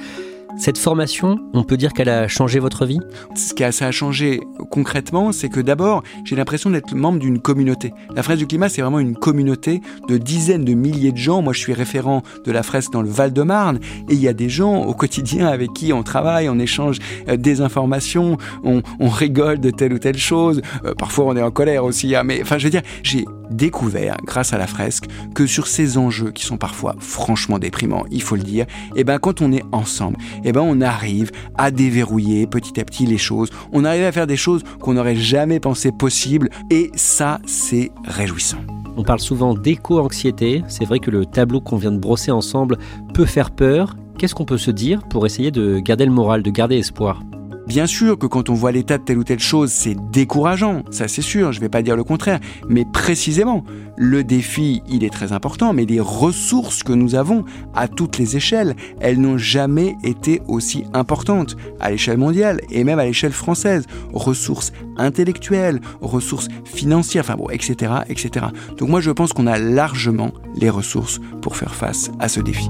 Cette 0.57 0.79
formation, 0.79 1.39
on 1.53 1.65
peut 1.65 1.77
dire 1.77 1.93
qu'elle 1.93 2.09
a 2.09 2.29
changé 2.29 2.61
votre 2.61 2.87
vie? 2.87 3.01
Ce 3.35 3.55
qui 3.55 3.65
a, 3.65 3.73
ça 3.73 3.87
a 3.87 3.91
changé 3.91 4.41
concrètement, 4.71 5.33
c'est 5.33 5.49
que 5.49 5.61
d'abord, 5.61 6.05
j'ai 6.25 6.37
l'impression 6.37 6.71
d'être 6.71 6.95
membre 6.95 7.19
d'une 7.19 7.41
communauté. 7.41 7.93
La 8.15 8.23
fresque 8.23 8.39
du 8.39 8.47
climat, 8.47 8.69
c'est 8.69 8.81
vraiment 8.81 9.01
une 9.01 9.17
communauté 9.17 9.81
de 10.09 10.17
dizaines 10.17 10.65
de 10.65 10.75
milliers 10.75 11.11
de 11.11 11.17
gens. 11.17 11.43
Moi, 11.43 11.53
je 11.53 11.59
suis 11.59 11.73
référent 11.73 12.23
de 12.45 12.53
la 12.53 12.63
fresque 12.63 12.93
dans 12.93 13.03
le 13.03 13.09
Val-de-Marne 13.09 13.81
et 14.09 14.15
il 14.15 14.21
y 14.21 14.29
a 14.29 14.33
des 14.33 14.49
gens 14.49 14.83
au 14.85 14.95
quotidien 14.95 15.49
avec 15.49 15.73
qui 15.73 15.93
on 15.93 16.05
travaille, 16.05 16.49
on 16.49 16.59
échange 16.59 16.99
euh, 17.29 17.37
des 17.37 17.61
informations, 17.61 18.39
on, 18.63 18.83
rigole 19.01 19.61
de 19.61 19.71
telle 19.71 19.93
ou 19.93 19.99
telle 19.99 20.19
chose. 20.19 20.63
Euh, 20.85 20.95
parfois, 20.95 21.27
on 21.27 21.37
est 21.37 21.43
en 21.43 21.51
colère 21.51 21.85
aussi. 21.85 22.15
Hein, 22.15 22.23
mais 22.25 22.41
enfin, 22.43 22.59
je 22.59 22.65
veux 22.65 22.71
dire, 22.71 22.83
j'ai 23.03 23.25
découvert, 23.51 24.17
grâce 24.25 24.53
à 24.53 24.59
la 24.59 24.67
fresque, 24.67 25.05
que 25.35 25.47
sur 25.47 25.67
ces 25.67 25.99
enjeux 25.99 26.31
qui 26.31 26.45
sont 26.45 26.57
parfois 26.57 26.95
franchement 26.99 27.59
déprimants, 27.59 28.05
il 28.11 28.23
faut 28.23 28.37
le 28.37 28.43
dire, 28.43 28.67
et 28.97 29.01
eh 29.01 29.05
ben 29.05 29.19
quand 29.19 29.43
on 29.43 29.53
est 29.53 29.65
ensemble, 29.73 30.17
eh 30.45 30.53
ben 30.53 30.61
on 30.63 30.81
arrive 30.81 31.31
à 31.57 31.71
déverrouiller 31.71 32.47
petit 32.47 32.81
à 32.81 32.85
petit 32.85 33.07
les 33.07 33.19
choses, 33.19 33.51
on 33.73 33.85
arrive 33.85 34.05
à 34.05 34.13
faire 34.13 34.27
des 34.27 34.37
choses 34.37 34.63
qu'on 34.81 34.95
n'aurait 34.95 35.17
jamais 35.17 35.61
pensé 35.61 35.91
possibles, 35.93 36.51
et 36.71 36.91
ça 36.95 37.41
c'est 37.47 37.91
réjouissant. 38.05 38.59
On 38.97 39.03
parle 39.03 39.21
souvent 39.21 39.55
d'éco-anxiété, 39.55 40.63
c'est 40.69 40.85
vrai 40.85 41.01
que 41.01 41.11
le 41.11 41.27
tableau 41.27 41.61
qu'on 41.61 41.77
vient 41.77 41.93
de 41.93 41.99
brosser 41.99 42.31
ensemble 42.31 42.79
peut 43.13 43.27
faire 43.27 43.51
peur. 43.51 43.97
Qu'est-ce 44.19 44.35
qu'on 44.37 44.45
peut 44.45 44.59
se 44.59 44.71
dire 44.71 45.03
pour 45.09 45.27
essayer 45.27 45.51
de 45.51 45.81
garder 45.81 46.05
le 46.05 46.13
moral, 46.13 46.43
de 46.43 46.51
garder 46.51 46.77
espoir? 46.77 47.21
Bien 47.67 47.87
sûr 47.87 48.19
que 48.19 48.27
quand 48.27 48.51
on 48.51 48.55
voit 48.55 48.73
l'état 48.73 48.99
de 48.99 49.05
telle 49.05 49.19
ou 49.19 49.25
telle 49.25 49.41
chose, 49.41 49.73
c'est 49.73 49.97
décourageant, 50.11 50.83
ça 50.91 51.09
c'est 51.09 51.23
sûr, 51.23 51.53
je 51.53 51.59
ne 51.59 51.63
vais 51.63 51.71
pas 51.71 51.83
dire 51.83 51.97
le 51.97 52.05
contraire, 52.05 52.39
mais 52.69 52.85
précisément, 52.85 53.65
le 53.97 54.23
défi, 54.23 54.83
il 54.87 55.03
est 55.03 55.13
très 55.13 55.33
important, 55.33 55.73
mais 55.73 55.87
les 55.87 56.01
ressources 56.01 56.83
que 56.83 56.93
nous 56.93 57.15
avons 57.15 57.45
à 57.75 57.89
toutes 57.89 58.19
les 58.19 58.37
échelles, 58.37 58.77
elles 59.01 59.19
n'ont 59.19 59.39
jamais 59.39 59.97
été 60.05 60.43
aussi 60.47 60.85
importantes 60.93 61.57
à 61.81 61.91
l'échelle 61.91 62.19
mondiale 62.19 62.61
et 62.71 62.85
même 62.85 62.99
à 62.99 63.07
l'échelle 63.07 63.33
française. 63.33 63.87
Ressources 64.13 64.73
intellectuelles, 64.97 65.81
ressources 66.03 66.49
financières, 66.65 67.25
enfin 67.25 67.37
bon, 67.37 67.49
etc., 67.49 67.93
etc. 68.09 68.47
Donc 68.77 68.89
moi 68.91 69.01
je 69.01 69.11
pense 69.11 69.33
qu'on 69.33 69.47
a 69.47 69.59
largement 69.59 70.33
les 70.55 70.71
ressources 70.71 71.21
pour 71.41 71.57
faire 71.57 71.75
face 71.75 72.11
à 72.19 72.29
ce 72.29 72.41
défi. 72.41 72.69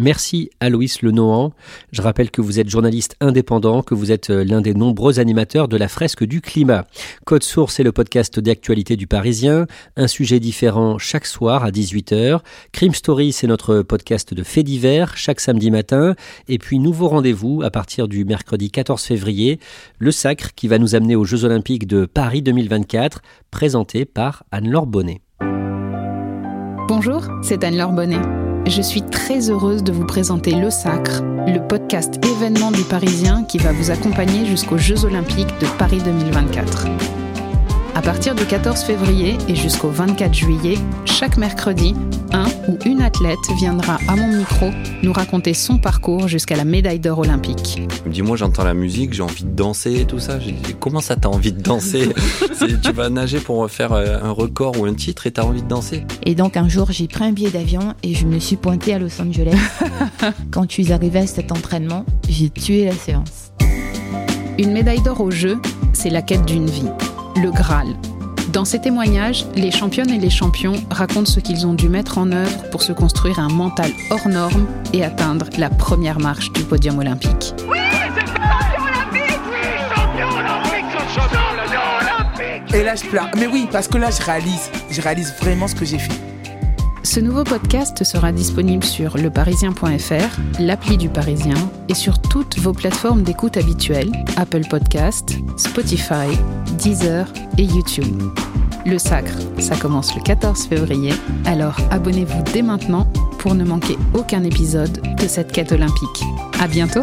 Merci 0.00 0.48
à 0.60 0.70
Loïs 0.70 1.02
Lenohan. 1.02 1.52
Je 1.92 2.00
rappelle 2.00 2.30
que 2.30 2.40
vous 2.40 2.58
êtes 2.58 2.70
journaliste 2.70 3.16
indépendant, 3.20 3.82
que 3.82 3.92
vous 3.92 4.10
êtes 4.10 4.30
euh, 4.30 4.44
l'un 4.44 4.62
des 4.62 4.72
nombreux 4.72 5.20
animateurs 5.20 5.68
de 5.68 5.76
la 5.76 5.88
fresque 5.88 6.24
du 6.24 6.40
climat. 6.40 6.86
Code 7.26 7.42
Source 7.42 7.78
est 7.80 7.82
le 7.82 7.92
podcast 7.92 8.40
d'actualité 8.40 8.96
du 8.96 9.06
Parisien, 9.06 9.66
un 9.96 10.06
sujet 10.06 10.40
différent 10.40 10.96
chaque 10.96 11.26
soir 11.26 11.64
à 11.64 11.70
18h. 11.70 12.40
Crime 12.72 12.94
Story, 12.94 13.32
c'est 13.32 13.46
notre 13.46 13.82
podcast 13.82 14.32
de 14.32 14.42
faits 14.42 14.64
divers 14.64 15.18
chaque 15.18 15.38
samedi 15.38 15.70
matin. 15.70 16.14
Et 16.48 16.56
puis 16.56 16.78
nouveau 16.78 17.08
rendez-vous 17.08 17.60
à 17.62 17.70
partir 17.70 18.08
du 18.08 18.24
mercredi 18.24 18.70
14 18.70 19.02
février, 19.02 19.60
le 19.98 20.12
Sacre 20.12 20.54
qui 20.54 20.66
va 20.66 20.78
nous 20.78 20.94
amener 20.94 21.14
aux 21.14 21.24
Jeux 21.24 21.44
Olympiques 21.44 21.86
de 21.86 22.06
Paris 22.06 22.40
2024, 22.40 23.20
présenté 23.50 24.06
par 24.06 24.44
Anne-Laure 24.50 24.86
Bonnet. 24.86 25.20
Bonjour, 26.88 27.22
c'est 27.42 27.62
Anne-Laure 27.64 27.92
Bonnet. 27.92 28.49
Je 28.66 28.82
suis 28.82 29.02
très 29.02 29.50
heureuse 29.50 29.82
de 29.82 29.92
vous 29.92 30.04
présenter 30.04 30.52
Le 30.52 30.70
Sacre, 30.70 31.22
le 31.22 31.66
podcast 31.66 32.24
événement 32.24 32.70
du 32.70 32.82
Parisien 32.82 33.44
qui 33.44 33.58
va 33.58 33.72
vous 33.72 33.90
accompagner 33.90 34.46
jusqu'aux 34.46 34.78
Jeux 34.78 35.04
Olympiques 35.04 35.58
de 35.60 35.66
Paris 35.78 36.00
2024. 36.04 37.19
À 38.00 38.02
partir 38.02 38.34
du 38.34 38.46
14 38.46 38.80
février 38.80 39.36
et 39.46 39.54
jusqu'au 39.54 39.90
24 39.90 40.32
juillet, 40.32 40.78
chaque 41.04 41.36
mercredi, 41.36 41.94
un 42.32 42.46
ou 42.66 42.78
une 42.86 43.02
athlète 43.02 43.36
viendra 43.58 43.98
à 44.08 44.16
mon 44.16 44.38
micro 44.38 44.70
nous 45.02 45.12
raconter 45.12 45.52
son 45.52 45.76
parcours 45.76 46.26
jusqu'à 46.26 46.56
la 46.56 46.64
médaille 46.64 46.98
d'or 46.98 47.18
olympique. 47.18 47.82
Dis-moi, 48.06 48.38
j'entends 48.38 48.64
la 48.64 48.72
musique, 48.72 49.12
j'ai 49.12 49.22
envie 49.22 49.44
de 49.44 49.50
danser 49.50 50.00
et 50.00 50.04
tout 50.06 50.18
ça. 50.18 50.38
Comment 50.78 51.02
ça, 51.02 51.14
t'as 51.14 51.28
envie 51.28 51.52
de 51.52 51.60
danser 51.60 52.08
Tu 52.82 52.92
vas 52.92 53.10
nager 53.10 53.38
pour 53.38 53.70
faire 53.70 53.92
euh, 53.92 54.16
un 54.22 54.30
record 54.30 54.80
ou 54.80 54.86
un 54.86 54.94
titre 54.94 55.26
et 55.26 55.32
t'as 55.32 55.42
envie 55.42 55.62
de 55.62 55.68
danser 55.68 56.06
Et 56.24 56.34
donc 56.34 56.56
un 56.56 56.70
jour, 56.70 56.90
j'ai 56.92 57.06
pris 57.06 57.24
un 57.24 57.32
billet 57.32 57.50
d'avion 57.50 57.94
et 58.02 58.14
je 58.14 58.24
me 58.24 58.38
suis 58.38 58.56
pointée 58.56 58.94
à 58.94 58.98
Los 58.98 59.20
Angeles. 59.20 59.58
Quand 60.50 60.62
je 60.62 60.72
suis 60.72 60.92
arrivée 60.94 61.18
à 61.18 61.26
cet 61.26 61.52
entraînement, 61.52 62.06
j'ai 62.30 62.48
tué 62.48 62.86
la 62.86 62.94
séance. 62.94 63.52
Une 64.58 64.72
médaille 64.72 65.02
d'or 65.02 65.20
au 65.20 65.30
jeu, 65.30 65.58
c'est 65.92 66.08
la 66.08 66.22
quête 66.22 66.46
d'une 66.46 66.70
vie 66.70 66.88
le 67.36 67.50
Graal. 67.50 67.96
Dans 68.52 68.64
ces 68.64 68.80
témoignages, 68.80 69.46
les 69.54 69.70
championnes 69.70 70.10
et 70.10 70.18
les 70.18 70.30
champions 70.30 70.74
racontent 70.90 71.30
ce 71.30 71.38
qu'ils 71.38 71.66
ont 71.66 71.74
dû 71.74 71.88
mettre 71.88 72.18
en 72.18 72.32
œuvre 72.32 72.68
pour 72.70 72.82
se 72.82 72.92
construire 72.92 73.38
un 73.38 73.48
mental 73.48 73.90
hors 74.10 74.28
norme 74.28 74.66
et 74.92 75.04
atteindre 75.04 75.46
la 75.56 75.70
première 75.70 76.18
marche 76.18 76.52
du 76.52 76.62
podium 76.64 76.98
olympique. 76.98 77.54
Oui, 77.68 77.78
c'est 78.14 78.26
champion 78.26 78.82
olympique 78.82 79.40
Oui, 79.50 79.94
champion 79.94 80.38
olympique 80.38 80.84
Champion 81.14 81.38
olympique 82.00 82.74
Et 82.74 82.82
là, 82.82 82.96
je 82.96 83.04
pleure. 83.04 83.30
Mais 83.36 83.46
oui, 83.46 83.68
parce 83.70 83.86
que 83.86 83.98
là, 83.98 84.10
je 84.10 84.22
réalise. 84.22 84.70
Je 84.90 85.00
réalise 85.00 85.32
vraiment 85.40 85.68
ce 85.68 85.74
que 85.76 85.84
j'ai 85.84 85.98
fait. 85.98 86.29
Ce 87.10 87.18
nouveau 87.18 87.42
podcast 87.42 88.04
sera 88.04 88.30
disponible 88.30 88.84
sur 88.84 89.18
leparisien.fr, 89.18 90.60
l'appli 90.60 90.96
du 90.96 91.08
Parisien 91.08 91.56
et 91.88 91.94
sur 91.94 92.22
toutes 92.22 92.56
vos 92.60 92.72
plateformes 92.72 93.24
d'écoute 93.24 93.56
habituelles, 93.56 94.12
Apple 94.36 94.62
Podcast, 94.70 95.36
Spotify, 95.56 96.28
Deezer 96.78 97.26
et 97.58 97.64
YouTube. 97.64 98.22
Le 98.86 98.96
Sacre, 98.96 99.34
ça 99.58 99.74
commence 99.74 100.14
le 100.14 100.22
14 100.22 100.68
février, 100.68 101.12
alors 101.46 101.76
abonnez-vous 101.90 102.44
dès 102.52 102.62
maintenant 102.62 103.12
pour 103.40 103.56
ne 103.56 103.64
manquer 103.64 103.98
aucun 104.14 104.44
épisode 104.44 105.02
de 105.16 105.26
cette 105.26 105.50
quête 105.50 105.72
olympique. 105.72 106.22
À 106.60 106.68
bientôt! 106.68 107.02